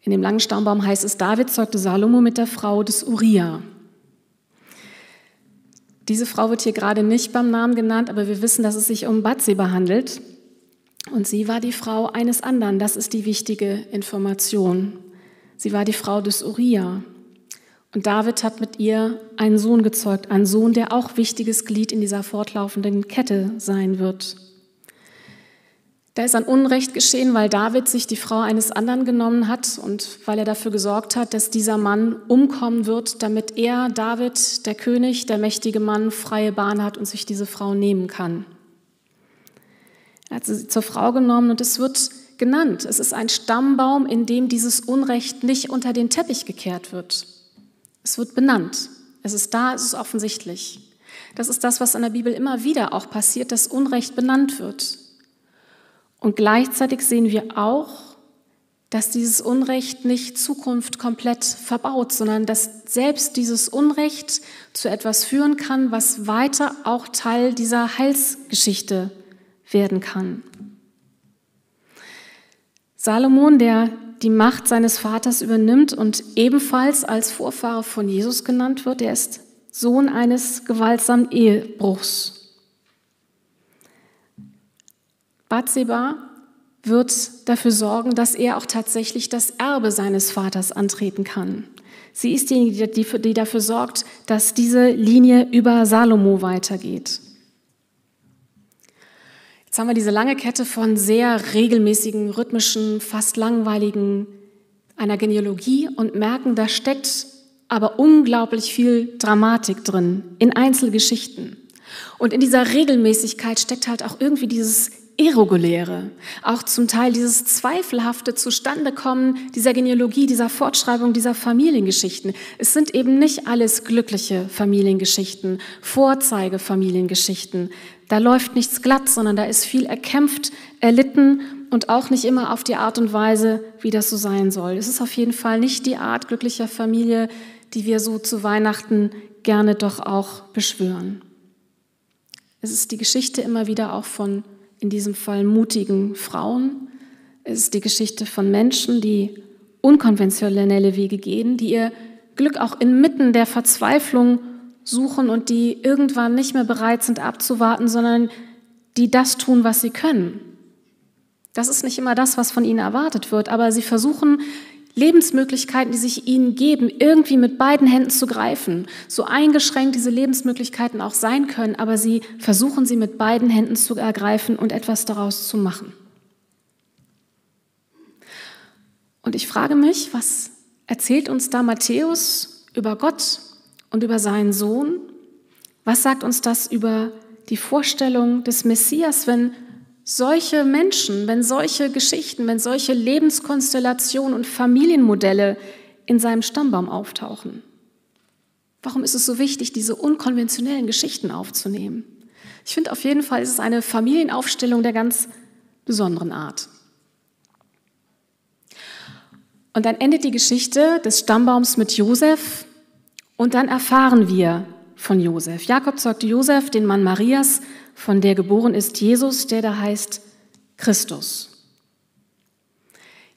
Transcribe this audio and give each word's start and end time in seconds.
In 0.00 0.10
dem 0.10 0.22
langen 0.22 0.40
Stammbaum 0.40 0.84
heißt 0.84 1.04
es, 1.04 1.16
David 1.16 1.50
zeugte 1.50 1.78
Salomo 1.78 2.20
mit 2.20 2.38
der 2.38 2.46
Frau 2.46 2.82
des 2.82 3.04
Uriah. 3.04 3.62
Diese 6.08 6.26
Frau 6.26 6.50
wird 6.50 6.62
hier 6.62 6.72
gerade 6.72 7.02
nicht 7.02 7.32
beim 7.32 7.50
Namen 7.50 7.74
genannt, 7.74 8.08
aber 8.08 8.26
wir 8.26 8.42
wissen, 8.42 8.62
dass 8.62 8.74
es 8.74 8.86
sich 8.86 9.06
um 9.06 9.22
Bathseba 9.22 9.70
handelt. 9.70 10.20
Und 11.18 11.26
sie 11.26 11.48
war 11.48 11.58
die 11.58 11.72
Frau 11.72 12.06
eines 12.06 12.44
anderen. 12.44 12.78
Das 12.78 12.94
ist 12.94 13.12
die 13.12 13.24
wichtige 13.24 13.84
Information. 13.90 15.00
Sie 15.56 15.72
war 15.72 15.84
die 15.84 15.92
Frau 15.92 16.20
des 16.20 16.44
Uriah. 16.44 17.02
Und 17.92 18.06
David 18.06 18.44
hat 18.44 18.60
mit 18.60 18.78
ihr 18.78 19.18
einen 19.36 19.58
Sohn 19.58 19.82
gezeugt, 19.82 20.30
einen 20.30 20.46
Sohn, 20.46 20.74
der 20.74 20.92
auch 20.92 21.16
wichtiges 21.16 21.64
Glied 21.64 21.90
in 21.90 22.00
dieser 22.00 22.22
fortlaufenden 22.22 23.08
Kette 23.08 23.50
sein 23.56 23.98
wird. 23.98 24.36
Da 26.14 26.22
ist 26.22 26.36
ein 26.36 26.44
Unrecht 26.44 26.94
geschehen, 26.94 27.34
weil 27.34 27.48
David 27.48 27.88
sich 27.88 28.06
die 28.06 28.14
Frau 28.14 28.38
eines 28.38 28.70
anderen 28.70 29.04
genommen 29.04 29.48
hat 29.48 29.76
und 29.82 30.20
weil 30.24 30.38
er 30.38 30.44
dafür 30.44 30.70
gesorgt 30.70 31.16
hat, 31.16 31.34
dass 31.34 31.50
dieser 31.50 31.78
Mann 31.78 32.14
umkommen 32.28 32.86
wird, 32.86 33.24
damit 33.24 33.58
er, 33.58 33.88
David, 33.88 34.66
der 34.66 34.76
König, 34.76 35.26
der 35.26 35.38
mächtige 35.38 35.80
Mann, 35.80 36.12
freie 36.12 36.52
Bahn 36.52 36.84
hat 36.84 36.96
und 36.96 37.06
sich 37.06 37.26
diese 37.26 37.46
Frau 37.46 37.74
nehmen 37.74 38.06
kann. 38.06 38.44
Er 40.28 40.36
hat 40.36 40.44
sie 40.44 40.68
zur 40.68 40.82
Frau 40.82 41.12
genommen 41.12 41.50
und 41.50 41.60
es 41.60 41.78
wird 41.78 42.10
genannt. 42.38 42.84
Es 42.84 42.98
ist 42.98 43.12
ein 43.12 43.28
Stammbaum, 43.28 44.06
in 44.06 44.26
dem 44.26 44.48
dieses 44.48 44.80
Unrecht 44.80 45.42
nicht 45.42 45.70
unter 45.70 45.92
den 45.92 46.10
Teppich 46.10 46.44
gekehrt 46.44 46.92
wird. 46.92 47.26
Es 48.02 48.18
wird 48.18 48.34
benannt. 48.34 48.90
Es 49.22 49.32
ist 49.32 49.52
da, 49.52 49.74
es 49.74 49.84
ist 49.84 49.94
offensichtlich. 49.94 50.80
Das 51.34 51.48
ist 51.48 51.64
das, 51.64 51.80
was 51.80 51.94
in 51.94 52.02
der 52.02 52.10
Bibel 52.10 52.32
immer 52.32 52.64
wieder 52.64 52.92
auch 52.92 53.10
passiert, 53.10 53.52
dass 53.52 53.66
Unrecht 53.66 54.14
benannt 54.14 54.60
wird. 54.60 54.98
Und 56.20 56.36
gleichzeitig 56.36 57.02
sehen 57.02 57.26
wir 57.26 57.58
auch, 57.58 58.16
dass 58.90 59.10
dieses 59.10 59.40
Unrecht 59.40 60.04
nicht 60.04 60.38
Zukunft 60.38 60.98
komplett 60.98 61.44
verbaut, 61.44 62.12
sondern 62.12 62.46
dass 62.46 62.70
selbst 62.86 63.36
dieses 63.36 63.68
Unrecht 63.68 64.40
zu 64.72 64.88
etwas 64.88 65.24
führen 65.24 65.56
kann, 65.56 65.90
was 65.90 66.26
weiter 66.26 66.74
auch 66.84 67.08
Teil 67.08 67.52
dieser 67.52 67.98
Heilsgeschichte 67.98 69.10
werden 69.70 70.00
kann. 70.00 70.42
Salomon, 72.96 73.58
der 73.58 73.90
die 74.22 74.30
Macht 74.30 74.66
seines 74.66 74.98
Vaters 74.98 75.42
übernimmt 75.42 75.92
und 75.92 76.22
ebenfalls 76.34 77.04
als 77.04 77.30
Vorfahre 77.30 77.82
von 77.82 78.08
Jesus 78.08 78.44
genannt 78.44 78.84
wird, 78.84 79.00
er 79.00 79.12
ist 79.12 79.40
Sohn 79.70 80.08
eines 80.08 80.64
gewaltsamen 80.64 81.30
Ehebruchs. 81.30 82.56
Bathseba 85.48 86.16
wird 86.82 87.48
dafür 87.48 87.70
sorgen, 87.70 88.14
dass 88.14 88.34
er 88.34 88.56
auch 88.56 88.66
tatsächlich 88.66 89.28
das 89.28 89.50
Erbe 89.50 89.92
seines 89.92 90.30
Vaters 90.30 90.72
antreten 90.72 91.24
kann. 91.24 91.64
Sie 92.12 92.32
ist 92.32 92.50
diejenige, 92.50 92.88
die 92.88 93.34
dafür 93.34 93.60
sorgt, 93.60 94.04
dass 94.26 94.54
diese 94.54 94.90
Linie 94.90 95.48
über 95.52 95.86
Salomo 95.86 96.42
weitergeht. 96.42 97.20
Jetzt 99.78 99.82
haben 99.82 99.90
wir 99.90 99.94
diese 99.94 100.10
lange 100.10 100.34
Kette 100.34 100.64
von 100.64 100.96
sehr 100.96 101.54
regelmäßigen, 101.54 102.30
rhythmischen, 102.30 103.00
fast 103.00 103.36
langweiligen 103.36 104.26
einer 104.96 105.16
Genealogie 105.16 105.88
und 105.94 106.16
merken, 106.16 106.56
da 106.56 106.66
steckt 106.66 107.26
aber 107.68 108.00
unglaublich 108.00 108.74
viel 108.74 109.16
Dramatik 109.18 109.84
drin 109.84 110.24
in 110.40 110.52
Einzelgeschichten. 110.52 111.58
Und 112.18 112.32
in 112.32 112.40
dieser 112.40 112.74
Regelmäßigkeit 112.74 113.60
steckt 113.60 113.86
halt 113.86 114.04
auch 114.04 114.16
irgendwie 114.18 114.48
dieses 114.48 114.90
Irreguläre, 115.16 116.10
auch 116.42 116.62
zum 116.62 116.86
Teil 116.86 117.12
dieses 117.12 117.44
zweifelhafte 117.44 118.36
Zustandekommen 118.36 119.50
dieser 119.54 119.74
Genealogie, 119.74 120.26
dieser 120.26 120.48
Fortschreibung 120.48 121.12
dieser 121.12 121.34
Familiengeschichten. 121.34 122.34
Es 122.58 122.72
sind 122.72 122.94
eben 122.94 123.18
nicht 123.18 123.48
alles 123.48 123.82
glückliche 123.82 124.48
Familiengeschichten, 124.48 125.60
Vorzeigefamiliengeschichten. 125.82 127.70
Da 128.08 128.18
läuft 128.18 128.54
nichts 128.54 128.80
glatt, 128.80 129.08
sondern 129.08 129.36
da 129.36 129.44
ist 129.44 129.64
viel 129.64 129.84
erkämpft, 129.84 130.50
erlitten 130.80 131.42
und 131.70 131.90
auch 131.90 132.08
nicht 132.08 132.24
immer 132.24 132.52
auf 132.52 132.64
die 132.64 132.76
Art 132.76 132.98
und 132.98 133.12
Weise, 133.12 133.62
wie 133.80 133.90
das 133.90 134.08
so 134.08 134.16
sein 134.16 134.50
soll. 134.50 134.72
Es 134.72 134.88
ist 134.88 135.02
auf 135.02 135.12
jeden 135.12 135.34
Fall 135.34 135.60
nicht 135.60 135.84
die 135.84 135.96
Art 135.96 136.28
glücklicher 136.28 136.68
Familie, 136.68 137.28
die 137.74 137.84
wir 137.84 138.00
so 138.00 138.18
zu 138.18 138.42
Weihnachten 138.42 139.10
gerne 139.42 139.74
doch 139.74 140.00
auch 140.00 140.42
beschwören. 140.54 141.22
Es 142.60 142.72
ist 142.72 142.90
die 142.90 142.96
Geschichte 142.96 143.42
immer 143.42 143.66
wieder 143.66 143.92
auch 143.92 144.04
von 144.04 144.42
in 144.80 144.90
diesem 144.90 145.14
Fall 145.14 145.44
mutigen 145.44 146.14
Frauen. 146.14 146.88
Es 147.44 147.58
ist 147.58 147.74
die 147.74 147.80
Geschichte 147.80 148.26
von 148.26 148.50
Menschen, 148.50 149.00
die 149.00 149.42
unkonventionelle 149.80 150.96
Wege 150.96 151.18
gehen, 151.18 151.56
die 151.56 151.70
ihr 151.72 151.92
Glück 152.36 152.56
auch 152.56 152.80
inmitten 152.80 153.32
der 153.32 153.46
Verzweiflung 153.46 154.40
suchen 154.88 155.28
und 155.28 155.48
die 155.48 155.82
irgendwann 155.82 156.34
nicht 156.34 156.54
mehr 156.54 156.64
bereit 156.64 157.02
sind 157.02 157.20
abzuwarten, 157.20 157.88
sondern 157.88 158.30
die 158.96 159.10
das 159.10 159.36
tun, 159.36 159.64
was 159.64 159.80
sie 159.80 159.90
können. 159.90 160.40
Das 161.52 161.68
ist 161.68 161.84
nicht 161.84 161.98
immer 161.98 162.14
das, 162.14 162.38
was 162.38 162.50
von 162.50 162.64
ihnen 162.64 162.78
erwartet 162.78 163.32
wird, 163.32 163.48
aber 163.48 163.72
sie 163.72 163.82
versuchen 163.82 164.40
Lebensmöglichkeiten, 164.94 165.92
die 165.92 165.98
sich 165.98 166.26
ihnen 166.26 166.54
geben, 166.54 166.88
irgendwie 166.88 167.36
mit 167.36 167.58
beiden 167.58 167.86
Händen 167.86 168.10
zu 168.10 168.26
greifen. 168.26 168.86
So 169.06 169.24
eingeschränkt 169.24 169.94
diese 169.94 170.10
Lebensmöglichkeiten 170.10 171.00
auch 171.00 171.14
sein 171.14 171.46
können, 171.46 171.76
aber 171.76 171.98
sie 171.98 172.22
versuchen 172.38 172.84
sie 172.84 172.96
mit 172.96 173.18
beiden 173.18 173.50
Händen 173.50 173.76
zu 173.76 173.96
ergreifen 173.96 174.56
und 174.56 174.72
etwas 174.72 175.04
daraus 175.04 175.48
zu 175.48 175.56
machen. 175.56 175.92
Und 179.22 179.34
ich 179.34 179.46
frage 179.46 179.74
mich, 179.74 180.12
was 180.12 180.50
erzählt 180.86 181.28
uns 181.28 181.50
da 181.50 181.62
Matthäus 181.62 182.66
über 182.74 182.96
Gott 182.96 183.40
und 183.90 184.02
über 184.02 184.18
seinen 184.18 184.52
Sohn? 184.52 185.00
Was 185.84 186.02
sagt 186.02 186.22
uns 186.24 186.40
das 186.40 186.66
über 186.70 187.12
die 187.48 187.56
Vorstellung 187.56 188.44
des 188.44 188.64
Messias, 188.64 189.26
wenn 189.26 189.54
solche 190.04 190.64
Menschen, 190.64 191.26
wenn 191.26 191.42
solche 191.42 191.90
Geschichten, 191.90 192.46
wenn 192.46 192.58
solche 192.58 192.92
Lebenskonstellationen 192.92 194.34
und 194.34 194.46
Familienmodelle 194.46 195.56
in 196.06 196.18
seinem 196.18 196.42
Stammbaum 196.42 196.88
auftauchen? 196.88 197.62
Warum 198.82 199.02
ist 199.02 199.14
es 199.14 199.26
so 199.26 199.38
wichtig, 199.38 199.72
diese 199.72 199.96
unkonventionellen 199.96 200.86
Geschichten 200.86 201.30
aufzunehmen? 201.30 202.04
Ich 202.64 202.74
finde 202.74 202.92
auf 202.92 203.02
jeden 203.04 203.22
Fall, 203.22 203.42
es 203.42 203.50
ist 203.50 203.60
eine 203.60 203.82
Familienaufstellung 203.82 204.82
der 204.82 204.92
ganz 204.92 205.28
besonderen 205.84 206.32
Art. 206.32 206.68
Und 209.72 209.86
dann 209.86 209.96
endet 209.96 210.24
die 210.24 210.30
Geschichte 210.30 211.00
des 211.04 211.20
Stammbaums 211.20 211.76
mit 211.76 211.92
Josef 211.96 212.66
und 213.38 213.54
dann 213.54 213.68
erfahren 213.68 214.28
wir 214.28 214.66
von 214.96 215.20
Josef. 215.20 215.62
Jakob 215.62 215.98
zeugte 215.98 216.26
Josef, 216.26 216.70
den 216.70 216.84
Mann 216.84 217.04
Marias, 217.04 217.62
von 217.94 218.20
der 218.20 218.34
geboren 218.34 218.74
ist 218.74 219.00
Jesus, 219.00 219.46
der 219.46 219.62
da 219.62 219.78
heißt 219.78 220.20
Christus. 220.76 221.64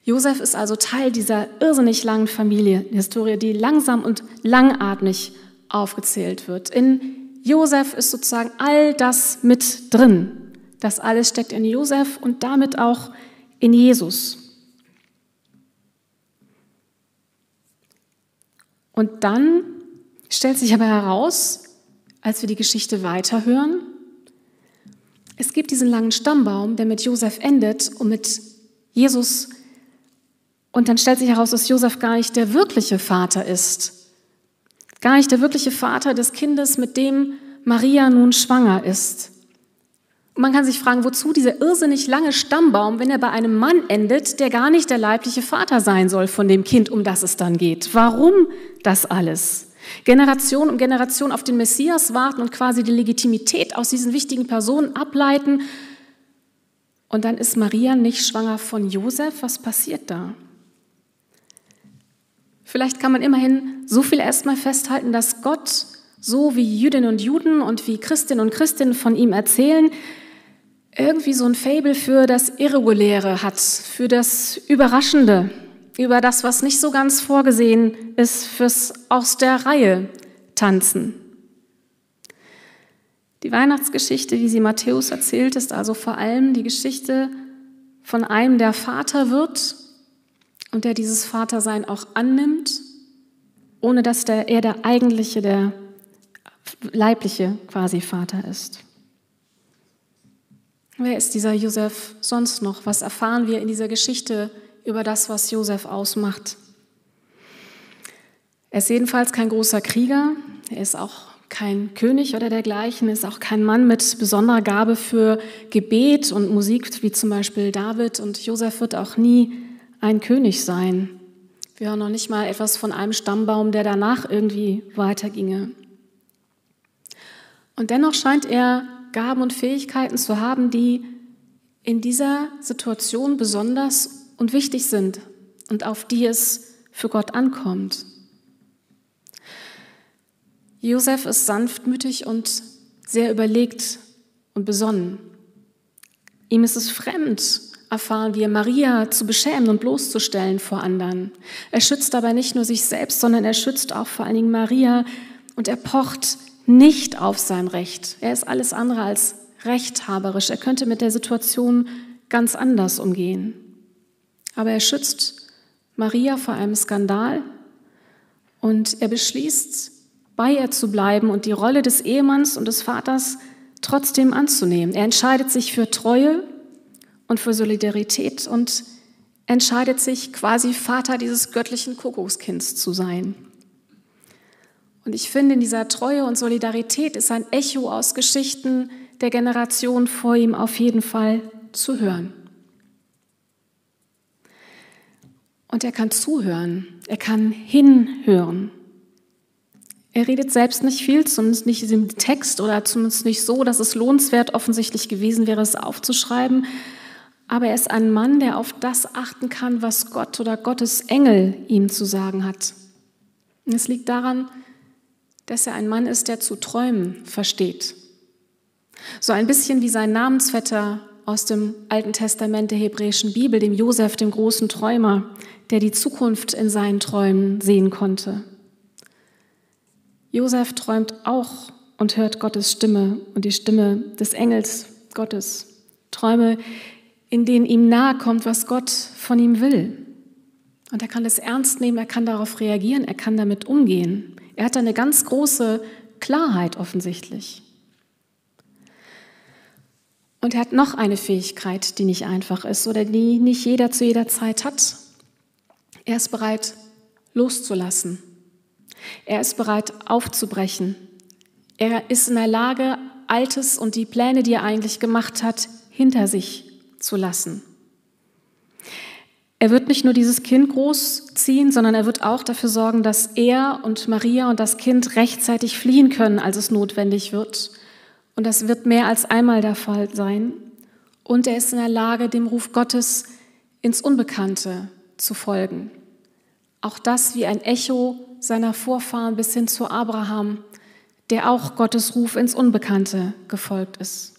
Josef 0.02 0.40
ist 0.40 0.56
also 0.56 0.74
Teil 0.74 1.12
dieser 1.12 1.46
irrsinnig 1.60 2.02
langen 2.02 2.26
Familienhistorie, 2.26 3.36
die 3.36 3.52
langsam 3.52 4.02
und 4.02 4.24
langatmig 4.42 5.32
aufgezählt 5.68 6.48
wird. 6.48 6.70
In 6.70 7.40
Josef 7.44 7.94
ist 7.94 8.10
sozusagen 8.10 8.50
all 8.58 8.94
das 8.94 9.44
mit 9.44 9.94
drin. 9.94 10.52
Das 10.80 10.98
alles 10.98 11.28
steckt 11.28 11.52
in 11.52 11.64
Josef 11.64 12.18
und 12.20 12.42
damit 12.42 12.76
auch 12.80 13.12
in 13.60 13.72
Jesus. 13.72 14.58
Und 18.92 19.22
dann 19.22 19.81
stellt 20.34 20.58
sich 20.58 20.74
aber 20.74 20.86
heraus, 20.86 21.64
als 22.20 22.42
wir 22.42 22.46
die 22.46 22.56
Geschichte 22.56 23.02
weiterhören, 23.02 23.80
es 25.36 25.52
gibt 25.52 25.70
diesen 25.70 25.88
langen 25.88 26.12
Stammbaum, 26.12 26.76
der 26.76 26.86
mit 26.86 27.02
Josef 27.02 27.38
endet 27.40 27.90
und 27.98 28.08
mit 28.08 28.40
Jesus. 28.92 29.48
Und 30.70 30.88
dann 30.88 30.98
stellt 30.98 31.18
sich 31.18 31.28
heraus, 31.28 31.50
dass 31.50 31.68
Josef 31.68 31.98
gar 31.98 32.16
nicht 32.16 32.36
der 32.36 32.52
wirkliche 32.54 32.98
Vater 32.98 33.44
ist. 33.44 34.10
Gar 35.00 35.16
nicht 35.16 35.30
der 35.32 35.40
wirkliche 35.40 35.70
Vater 35.70 36.14
des 36.14 36.32
Kindes, 36.32 36.78
mit 36.78 36.96
dem 36.96 37.34
Maria 37.64 38.08
nun 38.08 38.32
schwanger 38.32 38.84
ist. 38.84 39.30
Und 40.34 40.42
man 40.42 40.52
kann 40.52 40.64
sich 40.64 40.78
fragen, 40.78 41.04
wozu 41.04 41.32
dieser 41.32 41.60
irrsinnig 41.60 42.06
lange 42.06 42.32
Stammbaum, 42.32 42.98
wenn 42.98 43.10
er 43.10 43.18
bei 43.18 43.30
einem 43.30 43.56
Mann 43.56 43.82
endet, 43.88 44.38
der 44.38 44.48
gar 44.48 44.70
nicht 44.70 44.88
der 44.90 44.98
leibliche 44.98 45.42
Vater 45.42 45.80
sein 45.80 46.08
soll 46.08 46.26
von 46.26 46.48
dem 46.48 46.64
Kind, 46.64 46.88
um 46.88 47.04
das 47.04 47.22
es 47.22 47.36
dann 47.36 47.58
geht. 47.58 47.94
Warum 47.94 48.46
das 48.82 49.04
alles? 49.06 49.71
Generation 50.04 50.68
um 50.68 50.78
Generation 50.78 51.32
auf 51.32 51.44
den 51.44 51.56
Messias 51.56 52.14
warten 52.14 52.40
und 52.40 52.52
quasi 52.52 52.82
die 52.82 52.92
Legitimität 52.92 53.76
aus 53.76 53.90
diesen 53.90 54.12
wichtigen 54.12 54.46
Personen 54.46 54.96
ableiten. 54.96 55.62
Und 57.08 57.24
dann 57.24 57.38
ist 57.38 57.56
Maria 57.56 57.94
nicht 57.94 58.26
schwanger 58.26 58.58
von 58.58 58.88
Josef. 58.88 59.42
Was 59.42 59.58
passiert 59.58 60.10
da? 60.10 60.34
Vielleicht 62.64 63.00
kann 63.00 63.12
man 63.12 63.20
immerhin 63.20 63.82
so 63.86 64.02
viel 64.02 64.18
erstmal 64.18 64.56
festhalten, 64.56 65.12
dass 65.12 65.42
Gott, 65.42 65.84
so 66.18 66.56
wie 66.56 66.80
Jüdinnen 66.80 67.10
und 67.10 67.20
Juden 67.20 67.60
und 67.60 67.86
wie 67.86 67.98
Christinnen 67.98 68.40
und 68.40 68.54
Christinnen 68.54 68.94
von 68.94 69.14
ihm 69.14 69.34
erzählen, 69.34 69.90
irgendwie 70.96 71.34
so 71.34 71.44
ein 71.44 71.54
Fabel 71.54 71.94
für 71.94 72.26
das 72.26 72.48
Irreguläre 72.58 73.42
hat, 73.42 73.58
für 73.60 74.08
das 74.08 74.56
Überraschende, 74.68 75.50
über 75.98 76.20
das, 76.20 76.44
was 76.44 76.62
nicht 76.62 76.80
so 76.80 76.90
ganz 76.90 77.20
vorgesehen 77.20 78.14
ist, 78.16 78.46
fürs 78.46 78.92
aus 79.08 79.36
der 79.36 79.66
Reihe 79.66 80.08
tanzen. 80.54 81.14
Die 83.42 83.52
Weihnachtsgeschichte, 83.52 84.36
wie 84.38 84.48
sie 84.48 84.60
Matthäus 84.60 85.10
erzählt, 85.10 85.56
ist 85.56 85.72
also 85.72 85.94
vor 85.94 86.16
allem 86.16 86.54
die 86.54 86.62
Geschichte 86.62 87.28
von 88.02 88.24
einem, 88.24 88.58
der 88.58 88.72
Vater 88.72 89.30
wird 89.30 89.76
und 90.70 90.84
der 90.84 90.94
dieses 90.94 91.24
Vatersein 91.24 91.84
auch 91.84 92.06
annimmt, 92.14 92.80
ohne 93.80 94.02
dass 94.02 94.24
der, 94.24 94.48
er 94.48 94.60
der 94.60 94.84
eigentliche, 94.84 95.42
der 95.42 95.72
leibliche 96.92 97.58
quasi 97.66 98.00
Vater 98.00 98.46
ist. 98.48 98.80
Wer 100.98 101.16
ist 101.16 101.34
dieser 101.34 101.52
Josef 101.52 102.14
sonst 102.20 102.62
noch? 102.62 102.86
Was 102.86 103.02
erfahren 103.02 103.48
wir 103.48 103.60
in 103.60 103.66
dieser 103.66 103.88
Geschichte 103.88 104.50
über 104.84 105.02
das, 105.02 105.28
was 105.28 105.50
Josef 105.50 105.84
ausmacht? 105.84 106.56
Er 108.70 108.78
ist 108.78 108.88
jedenfalls 108.88 109.32
kein 109.32 109.48
großer 109.48 109.80
Krieger, 109.80 110.32
er 110.70 110.80
ist 110.80 110.96
auch 110.96 111.32
kein 111.50 111.92
König 111.92 112.34
oder 112.34 112.48
dergleichen, 112.48 113.10
ist 113.10 113.26
auch 113.26 113.38
kein 113.38 113.62
Mann 113.62 113.86
mit 113.86 114.18
besonderer 114.18 114.62
Gabe 114.62 114.96
für 114.96 115.38
Gebet 115.68 116.32
und 116.32 116.50
Musik, 116.50 117.02
wie 117.02 117.12
zum 117.12 117.28
Beispiel 117.28 117.70
David. 117.70 118.20
Und 118.20 118.44
Josef 118.46 118.80
wird 118.80 118.94
auch 118.94 119.18
nie 119.18 119.52
ein 120.00 120.20
König 120.20 120.64
sein. 120.64 121.20
Wir 121.76 121.88
hören 121.88 121.98
noch 121.98 122.08
nicht 122.08 122.30
mal 122.30 122.46
etwas 122.46 122.78
von 122.78 122.90
einem 122.90 123.12
Stammbaum, 123.12 123.70
der 123.70 123.84
danach 123.84 124.30
irgendwie 124.30 124.82
weiterginge. 124.96 125.72
Und 127.76 127.90
dennoch 127.90 128.14
scheint 128.14 128.46
er 128.46 128.84
Gaben 129.12 129.42
und 129.42 129.52
Fähigkeiten 129.52 130.16
zu 130.16 130.40
haben, 130.40 130.70
die 130.70 131.04
in 131.82 132.00
dieser 132.00 132.48
Situation 132.60 133.36
besonders 133.36 134.21
und 134.36 134.52
wichtig 134.52 134.86
sind 134.86 135.20
und 135.70 135.84
auf 135.84 136.04
die 136.04 136.26
es 136.26 136.74
für 136.90 137.08
Gott 137.08 137.34
ankommt. 137.34 138.04
Josef 140.80 141.26
ist 141.26 141.46
sanftmütig 141.46 142.26
und 142.26 142.62
sehr 143.06 143.30
überlegt 143.30 143.98
und 144.54 144.64
besonnen. 144.64 145.18
Ihm 146.48 146.64
ist 146.64 146.76
es 146.76 146.90
fremd, 146.90 147.60
erfahren 147.88 148.34
wir, 148.34 148.48
Maria 148.48 149.10
zu 149.10 149.26
beschämen 149.26 149.68
und 149.68 149.80
bloßzustellen 149.80 150.58
vor 150.58 150.82
anderen. 150.82 151.30
Er 151.70 151.80
schützt 151.80 152.14
dabei 152.14 152.32
nicht 152.32 152.54
nur 152.54 152.64
sich 152.64 152.84
selbst, 152.84 153.20
sondern 153.20 153.44
er 153.44 153.54
schützt 153.54 153.94
auch 153.94 154.06
vor 154.06 154.26
allen 154.26 154.34
Dingen 154.34 154.50
Maria 154.50 155.04
und 155.56 155.68
er 155.68 155.76
pocht 155.76 156.36
nicht 156.66 157.20
auf 157.20 157.38
sein 157.38 157.68
Recht. 157.68 158.16
Er 158.20 158.32
ist 158.32 158.46
alles 158.46 158.72
andere 158.72 159.02
als 159.02 159.36
rechthaberisch. 159.64 160.50
Er 160.50 160.56
könnte 160.56 160.86
mit 160.86 161.00
der 161.00 161.10
Situation 161.10 161.88
ganz 162.28 162.54
anders 162.54 162.98
umgehen. 162.98 163.54
Aber 164.54 164.70
er 164.70 164.80
schützt 164.80 165.48
Maria 165.96 166.36
vor 166.36 166.54
einem 166.54 166.74
Skandal 166.74 167.42
und 168.60 169.00
er 169.00 169.08
beschließt, 169.08 169.92
bei 170.36 170.54
ihr 170.54 170.70
zu 170.70 170.90
bleiben 170.90 171.30
und 171.30 171.44
die 171.44 171.52
Rolle 171.52 171.82
des 171.82 172.00
Ehemanns 172.00 172.56
und 172.56 172.66
des 172.66 172.82
Vaters 172.82 173.38
trotzdem 173.82 174.32
anzunehmen. 174.32 174.94
Er 174.94 175.04
entscheidet 175.04 175.50
sich 175.50 175.72
für 175.72 175.90
Treue 175.90 176.42
und 177.28 177.40
für 177.40 177.52
Solidarität 177.52 178.46
und 178.46 178.84
entscheidet 179.46 180.00
sich 180.00 180.32
quasi 180.32 180.72
Vater 180.72 181.18
dieses 181.18 181.52
göttlichen 181.52 181.96
Kuckuckskinds 181.96 182.76
zu 182.76 182.92
sein. 182.92 183.34
Und 185.04 185.14
ich 185.14 185.30
finde, 185.30 185.54
in 185.54 185.60
dieser 185.60 185.88
Treue 185.88 186.24
und 186.24 186.38
Solidarität 186.38 187.16
ist 187.16 187.30
ein 187.30 187.44
Echo 187.50 187.90
aus 187.90 188.14
Geschichten 188.14 188.90
der 189.20 189.30
Generation 189.30 190.06
vor 190.06 190.36
ihm 190.36 190.54
auf 190.54 190.78
jeden 190.78 191.02
Fall 191.02 191.40
zu 191.72 191.98
hören. 191.98 192.32
Und 195.72 195.84
er 195.84 195.90
kann 195.90 196.10
zuhören, 196.10 196.86
er 197.08 197.16
kann 197.16 197.50
hinhören. 197.50 198.70
Er 200.12 200.28
redet 200.28 200.52
selbst 200.52 200.84
nicht 200.84 201.00
viel, 201.00 201.24
zumindest 201.24 201.64
nicht 201.64 201.90
im 201.90 202.08
Text 202.08 202.60
oder 202.60 202.84
zumindest 202.84 203.24
nicht 203.24 203.42
so, 203.42 203.64
dass 203.64 203.80
es 203.80 203.94
lohnenswert 203.94 204.52
offensichtlich 204.52 205.08
gewesen 205.08 205.46
wäre, 205.46 205.62
es 205.62 205.74
aufzuschreiben. 205.74 206.66
Aber 207.48 207.68
er 207.68 207.74
ist 207.74 207.90
ein 207.90 208.10
Mann, 208.10 208.38
der 208.38 208.58
auf 208.58 208.74
das 208.74 209.14
achten 209.14 209.48
kann, 209.48 209.80
was 209.80 210.10
Gott 210.10 210.38
oder 210.40 210.58
Gottes 210.58 211.00
Engel 211.00 211.56
ihm 211.68 211.88
zu 211.88 212.04
sagen 212.04 212.44
hat. 212.44 212.74
Und 213.64 213.72
es 213.72 213.88
liegt 213.88 214.10
daran, 214.10 214.50
dass 215.46 215.66
er 215.66 215.72
ein 215.72 215.88
Mann 215.88 216.06
ist, 216.06 216.28
der 216.28 216.38
zu 216.38 216.56
träumen 216.56 217.24
versteht. 217.24 217.94
So 219.20 219.32
ein 219.32 219.46
bisschen 219.46 219.80
wie 219.80 219.88
sein 219.88 220.12
Namensvetter 220.12 221.00
aus 221.24 221.44
dem 221.44 221.74
Alten 221.88 222.12
Testament 222.12 222.70
der 222.70 222.78
hebräischen 222.78 223.32
Bibel, 223.32 223.60
dem 223.60 223.72
Josef, 223.72 224.16
dem 224.16 224.30
großen 224.30 224.68
Träumer, 224.68 225.30
der 225.70 225.80
die 225.80 225.92
Zukunft 225.92 226.54
in 226.54 226.68
seinen 226.68 227.00
Träumen 227.00 227.60
sehen 227.60 227.90
konnte. 227.90 228.44
Josef 230.30 230.72
träumt 230.72 231.14
auch 231.24 231.70
und 231.98 232.16
hört 232.16 232.40
Gottes 232.40 232.72
Stimme 232.72 233.20
und 233.34 233.44
die 233.44 233.52
Stimme 233.52 233.96
des 234.18 234.32
Engels 234.32 234.86
Gottes. 235.14 235.68
Träume, 236.10 236.58
in 237.30 237.44
denen 237.44 237.66
ihm 237.66 237.88
nahe 237.88 238.18
kommt, 238.18 238.44
was 238.44 238.66
Gott 238.66 238.90
von 238.90 239.38
ihm 239.38 239.60
will. 239.60 239.98
Und 240.90 241.00
er 241.00 241.08
kann 241.08 241.24
es 241.24 241.38
ernst 241.38 241.80
nehmen, 241.80 241.98
er 241.98 242.06
kann 242.06 242.26
darauf 242.26 242.60
reagieren, 242.60 243.04
er 243.04 243.14
kann 243.14 243.36
damit 243.36 243.66
umgehen. 243.66 244.36
Er 244.56 244.66
hat 244.66 244.76
eine 244.76 244.92
ganz 244.92 245.24
große 245.24 245.82
Klarheit 246.20 246.76
offensichtlich. 246.76 247.62
Und 250.42 250.54
er 250.54 250.60
hat 250.60 250.72
noch 250.72 250.94
eine 250.94 251.16
Fähigkeit, 251.16 251.98
die 251.98 252.04
nicht 252.04 252.26
einfach 252.26 252.64
ist 252.64 252.88
oder 252.88 253.04
die 253.04 253.38
nicht 253.38 253.64
jeder 253.64 253.92
zu 253.92 254.04
jeder 254.04 254.26
Zeit 254.26 254.64
hat. 254.64 254.96
Er 256.04 256.16
ist 256.16 256.32
bereit, 256.32 256.74
loszulassen. 257.32 258.18
Er 259.24 259.40
ist 259.40 259.56
bereit, 259.56 259.92
aufzubrechen. 260.06 260.96
Er 261.76 262.10
ist 262.10 262.28
in 262.28 262.34
der 262.34 262.48
Lage, 262.48 262.98
Altes 263.28 263.78
und 263.78 263.94
die 263.94 264.04
Pläne, 264.04 264.42
die 264.42 264.54
er 264.54 264.64
eigentlich 264.64 264.98
gemacht 264.98 265.44
hat, 265.44 265.68
hinter 265.90 266.26
sich 266.26 266.70
zu 266.98 267.14
lassen. 267.14 267.62
Er 269.60 269.70
wird 269.70 269.86
nicht 269.86 270.04
nur 270.04 270.12
dieses 270.12 270.42
Kind 270.42 270.70
großziehen, 270.70 271.70
sondern 271.70 271.94
er 271.94 272.04
wird 272.04 272.24
auch 272.24 272.42
dafür 272.42 272.68
sorgen, 272.68 273.04
dass 273.04 273.26
er 273.36 273.78
und 273.84 274.08
Maria 274.08 274.50
und 274.50 274.58
das 274.58 274.76
Kind 274.76 275.14
rechtzeitig 275.14 275.78
fliehen 275.78 276.08
können, 276.08 276.40
als 276.40 276.56
es 276.56 276.72
notwendig 276.72 277.32
wird. 277.32 277.70
Und 278.36 278.44
das 278.44 278.68
wird 278.68 278.86
mehr 278.86 279.06
als 279.06 279.24
einmal 279.24 279.60
der 279.60 279.74
Fall 279.74 280.14
sein. 280.14 280.54
Und 281.24 281.46
er 281.46 281.56
ist 281.56 281.72
in 281.72 281.78
der 281.78 281.88
Lage, 281.88 282.28
dem 282.28 282.46
Ruf 282.46 282.72
Gottes 282.72 283.24
ins 283.82 284.00
Unbekannte 284.00 284.88
zu 285.16 285.34
folgen. 285.34 285.90
Auch 286.80 286.98
das 286.98 287.34
wie 287.34 287.46
ein 287.46 287.60
Echo 287.60 288.16
seiner 288.40 288.74
Vorfahren 288.74 289.36
bis 289.36 289.54
hin 289.54 289.68
zu 289.68 289.88
Abraham, 289.88 290.64
der 291.30 291.50
auch 291.50 291.76
Gottes 291.76 292.16
Ruf 292.16 292.36
ins 292.36 292.54
Unbekannte 292.54 293.34
gefolgt 293.48 293.98
ist. 293.98 294.34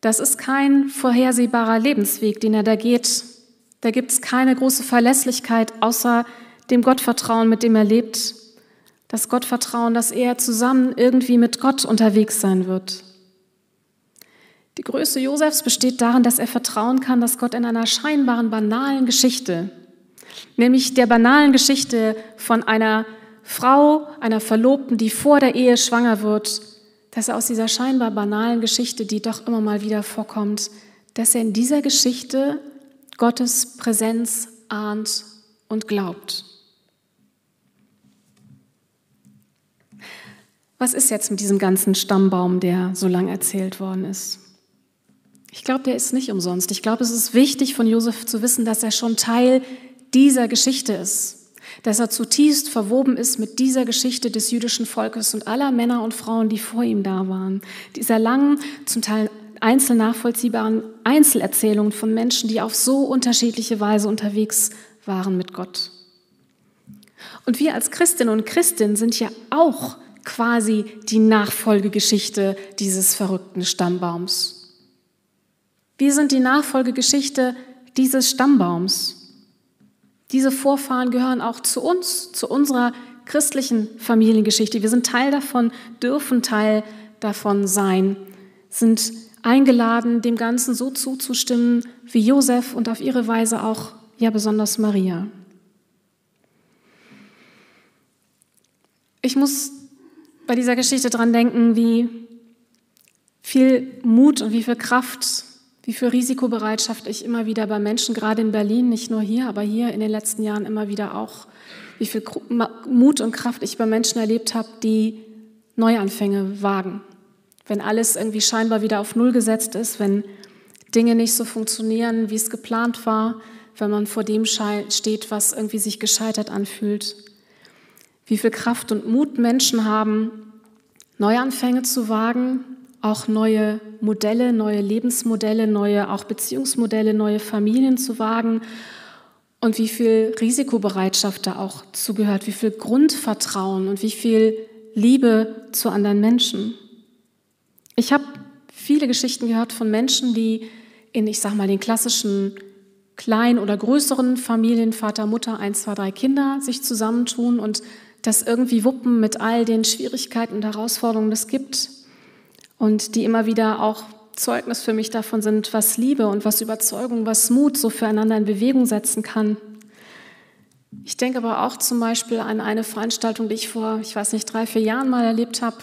Das 0.00 0.20
ist 0.20 0.38
kein 0.38 0.88
vorhersehbarer 0.88 1.78
Lebensweg, 1.78 2.40
den 2.40 2.54
er 2.54 2.62
da 2.62 2.76
geht. 2.76 3.24
Da 3.82 3.90
gibt 3.90 4.10
es 4.10 4.22
keine 4.22 4.54
große 4.54 4.82
Verlässlichkeit 4.82 5.74
außer 5.80 6.24
dem 6.70 6.82
Gottvertrauen, 6.82 7.48
mit 7.48 7.62
dem 7.62 7.76
er 7.76 7.84
lebt. 7.84 8.34
Das 9.10 9.28
Gottvertrauen, 9.28 9.92
dass 9.92 10.10
er 10.10 10.38
zusammen 10.38 10.94
irgendwie 10.96 11.36
mit 11.36 11.60
Gott 11.60 11.84
unterwegs 11.84 12.40
sein 12.40 12.66
wird. 12.66 13.04
Die 14.78 14.82
Größe 14.82 15.20
Josefs 15.20 15.62
besteht 15.62 16.00
darin, 16.00 16.22
dass 16.22 16.38
er 16.38 16.46
vertrauen 16.46 17.00
kann, 17.00 17.20
dass 17.20 17.36
Gott 17.36 17.54
in 17.54 17.66
einer 17.66 17.86
scheinbaren, 17.86 18.50
banalen 18.50 19.04
Geschichte 19.04 19.70
nämlich 20.56 20.94
der 20.94 21.06
banalen 21.06 21.52
Geschichte 21.52 22.16
von 22.36 22.62
einer 22.62 23.06
Frau, 23.42 24.06
einer 24.20 24.40
Verlobten, 24.40 24.96
die 24.96 25.10
vor 25.10 25.40
der 25.40 25.54
Ehe 25.54 25.76
schwanger 25.76 26.22
wird, 26.22 26.60
dass 27.10 27.28
er 27.28 27.36
aus 27.36 27.46
dieser 27.46 27.68
scheinbar 27.68 28.10
banalen 28.10 28.60
Geschichte, 28.60 29.06
die 29.06 29.20
doch 29.20 29.46
immer 29.46 29.60
mal 29.60 29.80
wieder 29.80 30.02
vorkommt, 30.02 30.70
dass 31.14 31.34
er 31.34 31.40
in 31.40 31.52
dieser 31.52 31.82
Geschichte 31.82 32.60
Gottes 33.16 33.76
Präsenz 33.76 34.48
ahnt 34.68 35.24
und 35.68 35.88
glaubt. 35.88 36.44
Was 40.80 40.94
ist 40.94 41.10
jetzt 41.10 41.30
mit 41.30 41.40
diesem 41.40 41.58
ganzen 41.58 41.94
Stammbaum, 41.94 42.58
der 42.58 42.92
so 42.94 43.06
lang 43.06 43.28
erzählt 43.28 43.80
worden 43.80 44.06
ist? 44.06 44.38
Ich 45.52 45.62
glaube, 45.62 45.82
der 45.82 45.94
ist 45.94 46.14
nicht 46.14 46.32
umsonst. 46.32 46.70
Ich 46.70 46.80
glaube, 46.80 47.04
es 47.04 47.10
ist 47.10 47.34
wichtig 47.34 47.74
von 47.74 47.86
Josef 47.86 48.24
zu 48.24 48.40
wissen, 48.40 48.64
dass 48.64 48.82
er 48.82 48.90
schon 48.90 49.16
Teil 49.16 49.60
dieser 50.14 50.48
Geschichte 50.48 50.94
ist, 50.94 51.52
dass 51.82 51.98
er 51.98 52.08
zutiefst 52.08 52.70
verwoben 52.70 53.18
ist 53.18 53.38
mit 53.38 53.58
dieser 53.58 53.84
Geschichte 53.84 54.30
des 54.30 54.50
jüdischen 54.52 54.86
Volkes 54.86 55.34
und 55.34 55.46
aller 55.46 55.70
Männer 55.70 56.02
und 56.02 56.14
Frauen, 56.14 56.48
die 56.48 56.58
vor 56.58 56.82
ihm 56.82 57.02
da 57.02 57.28
waren. 57.28 57.60
Dieser 57.94 58.18
langen, 58.18 58.58
zum 58.86 59.02
Teil 59.02 59.30
einzeln 59.60 59.98
nachvollziehbaren 59.98 60.82
Einzelerzählungen 61.04 61.92
von 61.92 62.14
Menschen, 62.14 62.48
die 62.48 62.62
auf 62.62 62.74
so 62.74 63.04
unterschiedliche 63.04 63.80
Weise 63.80 64.08
unterwegs 64.08 64.70
waren 65.04 65.36
mit 65.36 65.52
Gott. 65.52 65.90
Und 67.44 67.60
wir 67.60 67.74
als 67.74 67.90
Christinnen 67.90 68.32
und 68.32 68.46
Christinnen 68.46 68.96
sind 68.96 69.20
ja 69.20 69.28
auch 69.50 69.98
quasi 70.30 70.84
die 71.08 71.18
Nachfolgegeschichte 71.18 72.56
dieses 72.78 73.14
verrückten 73.16 73.64
Stammbaums. 73.64 74.76
Wir 75.98 76.12
sind 76.12 76.30
die 76.30 76.38
Nachfolgegeschichte 76.38 77.56
dieses 77.96 78.30
Stammbaums. 78.30 79.32
Diese 80.30 80.52
Vorfahren 80.52 81.10
gehören 81.10 81.40
auch 81.40 81.58
zu 81.58 81.82
uns, 81.82 82.30
zu 82.30 82.48
unserer 82.48 82.92
christlichen 83.24 83.88
Familiengeschichte. 83.98 84.82
Wir 84.82 84.88
sind 84.88 85.04
Teil 85.04 85.32
davon, 85.32 85.72
dürfen 86.00 86.42
Teil 86.42 86.84
davon 87.18 87.66
sein, 87.66 88.16
sind 88.68 89.12
eingeladen, 89.42 90.22
dem 90.22 90.36
Ganzen 90.36 90.74
so 90.74 90.90
zuzustimmen 90.90 91.84
wie 92.04 92.20
Josef 92.20 92.74
und 92.74 92.88
auf 92.88 93.00
ihre 93.00 93.26
Weise 93.26 93.64
auch 93.64 93.92
ja 94.18 94.30
besonders 94.30 94.78
Maria. 94.78 95.26
Ich 99.22 99.34
muss 99.34 99.79
bei 100.50 100.56
dieser 100.56 100.74
Geschichte 100.74 101.10
dran 101.10 101.32
denken, 101.32 101.76
wie 101.76 102.08
viel 103.40 103.86
Mut 104.02 104.42
und 104.42 104.50
wie 104.50 104.64
viel 104.64 104.74
Kraft, 104.74 105.44
wie 105.84 105.92
viel 105.92 106.08
Risikobereitschaft 106.08 107.06
ich 107.06 107.24
immer 107.24 107.46
wieder 107.46 107.68
bei 107.68 107.78
Menschen, 107.78 108.16
gerade 108.16 108.42
in 108.42 108.50
Berlin, 108.50 108.88
nicht 108.88 109.12
nur 109.12 109.20
hier, 109.20 109.46
aber 109.46 109.62
hier 109.62 109.92
in 109.92 110.00
den 110.00 110.10
letzten 110.10 110.42
Jahren 110.42 110.66
immer 110.66 110.88
wieder 110.88 111.14
auch, 111.14 111.46
wie 112.00 112.06
viel 112.06 112.24
Mut 112.84 113.20
und 113.20 113.30
Kraft 113.30 113.62
ich 113.62 113.78
bei 113.78 113.86
Menschen 113.86 114.18
erlebt 114.18 114.56
habe, 114.56 114.66
die 114.82 115.20
Neuanfänge 115.76 116.60
wagen. 116.60 117.00
Wenn 117.68 117.80
alles 117.80 118.16
irgendwie 118.16 118.40
scheinbar 118.40 118.82
wieder 118.82 118.98
auf 118.98 119.14
Null 119.14 119.30
gesetzt 119.30 119.76
ist, 119.76 120.00
wenn 120.00 120.24
Dinge 120.92 121.14
nicht 121.14 121.34
so 121.34 121.44
funktionieren, 121.44 122.28
wie 122.28 122.34
es 122.34 122.50
geplant 122.50 123.06
war, 123.06 123.40
wenn 123.76 123.92
man 123.92 124.08
vor 124.08 124.24
dem 124.24 124.46
steht, 124.46 125.30
was 125.30 125.52
irgendwie 125.52 125.78
sich 125.78 126.00
gescheitert 126.00 126.50
anfühlt 126.50 127.29
wie 128.30 128.38
viel 128.38 128.50
Kraft 128.50 128.92
und 128.92 129.08
Mut 129.08 129.38
Menschen 129.38 129.84
haben, 129.84 130.30
Neuanfänge 131.18 131.82
zu 131.82 132.08
wagen, 132.08 132.64
auch 133.02 133.26
neue 133.26 133.80
Modelle, 134.00 134.52
neue 134.52 134.80
Lebensmodelle, 134.80 135.66
neue 135.66 136.08
auch 136.08 136.22
Beziehungsmodelle, 136.22 137.12
neue 137.12 137.40
Familien 137.40 137.98
zu 137.98 138.20
wagen 138.20 138.60
und 139.60 139.78
wie 139.78 139.88
viel 139.88 140.32
Risikobereitschaft 140.40 141.44
da 141.48 141.56
auch 141.56 141.82
zugehört, 141.92 142.46
wie 142.46 142.52
viel 142.52 142.70
Grundvertrauen 142.70 143.88
und 143.88 144.00
wie 144.00 144.12
viel 144.12 144.56
Liebe 144.94 145.66
zu 145.72 145.88
anderen 145.88 146.20
Menschen. 146.20 146.74
Ich 147.96 148.12
habe 148.12 148.24
viele 148.72 149.08
Geschichten 149.08 149.48
gehört 149.48 149.72
von 149.72 149.90
Menschen, 149.90 150.34
die 150.34 150.68
in, 151.12 151.26
ich 151.26 151.40
sag 151.40 151.56
mal, 151.56 151.66
den 151.66 151.80
klassischen 151.80 152.54
kleinen 153.16 153.58
oder 153.58 153.76
größeren 153.76 154.36
Familien, 154.36 154.92
Vater, 154.92 155.26
Mutter, 155.26 155.58
ein, 155.58 155.74
zwei, 155.74 155.94
drei 155.94 156.12
Kinder 156.12 156.58
sich 156.60 156.84
zusammentun 156.84 157.58
und 157.58 157.82
das 158.22 158.42
irgendwie 158.42 158.84
wuppen 158.84 159.20
mit 159.20 159.40
all 159.40 159.64
den 159.64 159.84
Schwierigkeiten 159.84 160.54
und 160.54 160.64
Herausforderungen, 160.64 161.30
das 161.30 161.46
gibt 161.46 161.90
und 162.78 163.14
die 163.14 163.24
immer 163.24 163.46
wieder 163.46 163.82
auch 163.82 164.04
Zeugnis 164.34 164.82
für 164.82 164.94
mich 164.94 165.10
davon 165.10 165.42
sind, 165.42 165.72
was 165.74 165.98
Liebe 165.98 166.26
und 166.26 166.44
was 166.44 166.60
Überzeugung, 166.60 167.26
was 167.26 167.50
Mut 167.50 167.76
so 167.76 167.90
füreinander 167.90 168.36
in 168.36 168.46
Bewegung 168.46 168.86
setzen 168.86 169.22
kann. 169.22 169.58
Ich 171.04 171.16
denke 171.16 171.38
aber 171.38 171.62
auch 171.62 171.76
zum 171.76 172.00
Beispiel 172.00 172.40
an 172.40 172.60
eine 172.60 172.82
Veranstaltung, 172.82 173.48
die 173.48 173.54
ich 173.54 173.68
vor, 173.68 174.00
ich 174.00 174.16
weiß 174.16 174.32
nicht, 174.32 174.46
drei, 174.46 174.66
vier 174.66 174.82
Jahren 174.82 175.08
mal 175.08 175.24
erlebt 175.24 175.62
habe. 175.62 175.76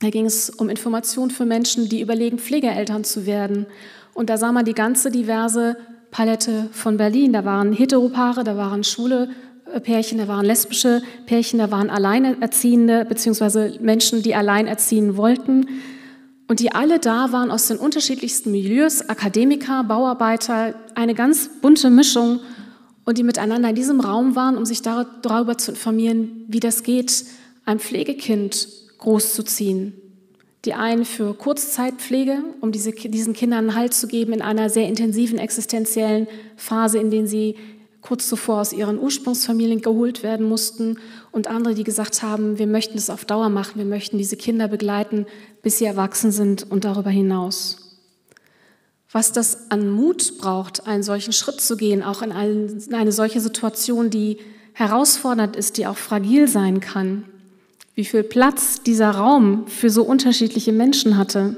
Da 0.00 0.10
ging 0.10 0.26
es 0.26 0.50
um 0.50 0.68
Informationen 0.68 1.30
für 1.30 1.44
Menschen, 1.44 1.88
die 1.88 2.00
überlegen, 2.00 2.38
Pflegeeltern 2.38 3.04
zu 3.04 3.26
werden. 3.26 3.66
Und 4.12 4.30
da 4.30 4.38
sah 4.38 4.52
man 4.52 4.64
die 4.64 4.74
ganze 4.74 5.10
diverse 5.10 5.76
Palette 6.10 6.68
von 6.72 6.96
Berlin. 6.96 7.32
Da 7.32 7.44
waren 7.44 7.72
Heteropaare, 7.72 8.44
da 8.44 8.56
waren 8.56 8.84
schwule 8.84 9.30
Pärchen, 9.82 10.18
da 10.18 10.28
waren 10.28 10.44
lesbische 10.44 11.02
Pärchen, 11.26 11.58
da 11.58 11.70
waren 11.70 11.90
Alleinerziehende 11.90 13.04
beziehungsweise 13.04 13.78
Menschen, 13.80 14.22
die 14.22 14.34
allein 14.34 14.66
erziehen 14.66 15.16
wollten. 15.16 15.66
Und 16.46 16.60
die 16.60 16.72
alle 16.72 16.98
da 16.98 17.32
waren 17.32 17.50
aus 17.50 17.68
den 17.68 17.78
unterschiedlichsten 17.78 18.50
Milieus, 18.50 19.08
Akademiker, 19.08 19.82
Bauarbeiter, 19.84 20.74
eine 20.94 21.14
ganz 21.14 21.48
bunte 21.62 21.88
Mischung 21.88 22.40
und 23.04 23.18
die 23.18 23.22
miteinander 23.22 23.70
in 23.70 23.74
diesem 23.74 24.00
Raum 24.00 24.36
waren, 24.36 24.56
um 24.56 24.64
sich 24.64 24.82
darüber 24.82 25.56
zu 25.56 25.72
informieren, 25.72 26.44
wie 26.48 26.60
das 26.60 26.82
geht, 26.82 27.24
ein 27.64 27.78
Pflegekind 27.78 28.68
großzuziehen. 28.98 29.94
Die 30.64 30.74
einen 30.74 31.04
für 31.04 31.34
Kurzzeitpflege, 31.34 32.42
um 32.60 32.72
diese, 32.72 32.92
diesen 32.92 33.34
Kindern 33.34 33.70
einen 33.70 33.74
Halt 33.74 33.92
zu 33.92 34.06
geben 34.06 34.32
in 34.32 34.40
einer 34.40 34.70
sehr 34.70 34.88
intensiven 34.88 35.38
existenziellen 35.38 36.26
Phase, 36.56 36.98
in 36.98 37.10
der 37.10 37.26
sie 37.26 37.56
kurz 38.04 38.28
zuvor 38.28 38.60
aus 38.60 38.74
ihren 38.74 38.98
Ursprungsfamilien 38.98 39.80
geholt 39.80 40.22
werden 40.22 40.46
mussten 40.46 40.98
und 41.32 41.48
andere, 41.48 41.74
die 41.74 41.84
gesagt 41.84 42.22
haben, 42.22 42.58
wir 42.58 42.66
möchten 42.66 42.98
es 42.98 43.08
auf 43.08 43.24
Dauer 43.24 43.48
machen, 43.48 43.78
wir 43.78 43.86
möchten 43.86 44.18
diese 44.18 44.36
Kinder 44.36 44.68
begleiten, 44.68 45.24
bis 45.62 45.78
sie 45.78 45.86
erwachsen 45.86 46.30
sind 46.30 46.70
und 46.70 46.84
darüber 46.84 47.08
hinaus. 47.08 47.98
Was 49.10 49.32
das 49.32 49.70
an 49.70 49.88
Mut 49.88 50.36
braucht, 50.38 50.86
einen 50.86 51.02
solchen 51.02 51.32
Schritt 51.32 51.62
zu 51.62 51.78
gehen, 51.78 52.02
auch 52.02 52.20
in 52.20 52.30
eine 52.30 53.12
solche 53.12 53.40
Situation, 53.40 54.10
die 54.10 54.36
herausfordernd 54.74 55.56
ist, 55.56 55.78
die 55.78 55.86
auch 55.86 55.96
fragil 55.96 56.46
sein 56.46 56.80
kann. 56.80 57.24
Wie 57.94 58.04
viel 58.04 58.22
Platz 58.22 58.82
dieser 58.82 59.12
Raum 59.12 59.66
für 59.66 59.88
so 59.88 60.02
unterschiedliche 60.02 60.72
Menschen 60.72 61.16
hatte 61.16 61.56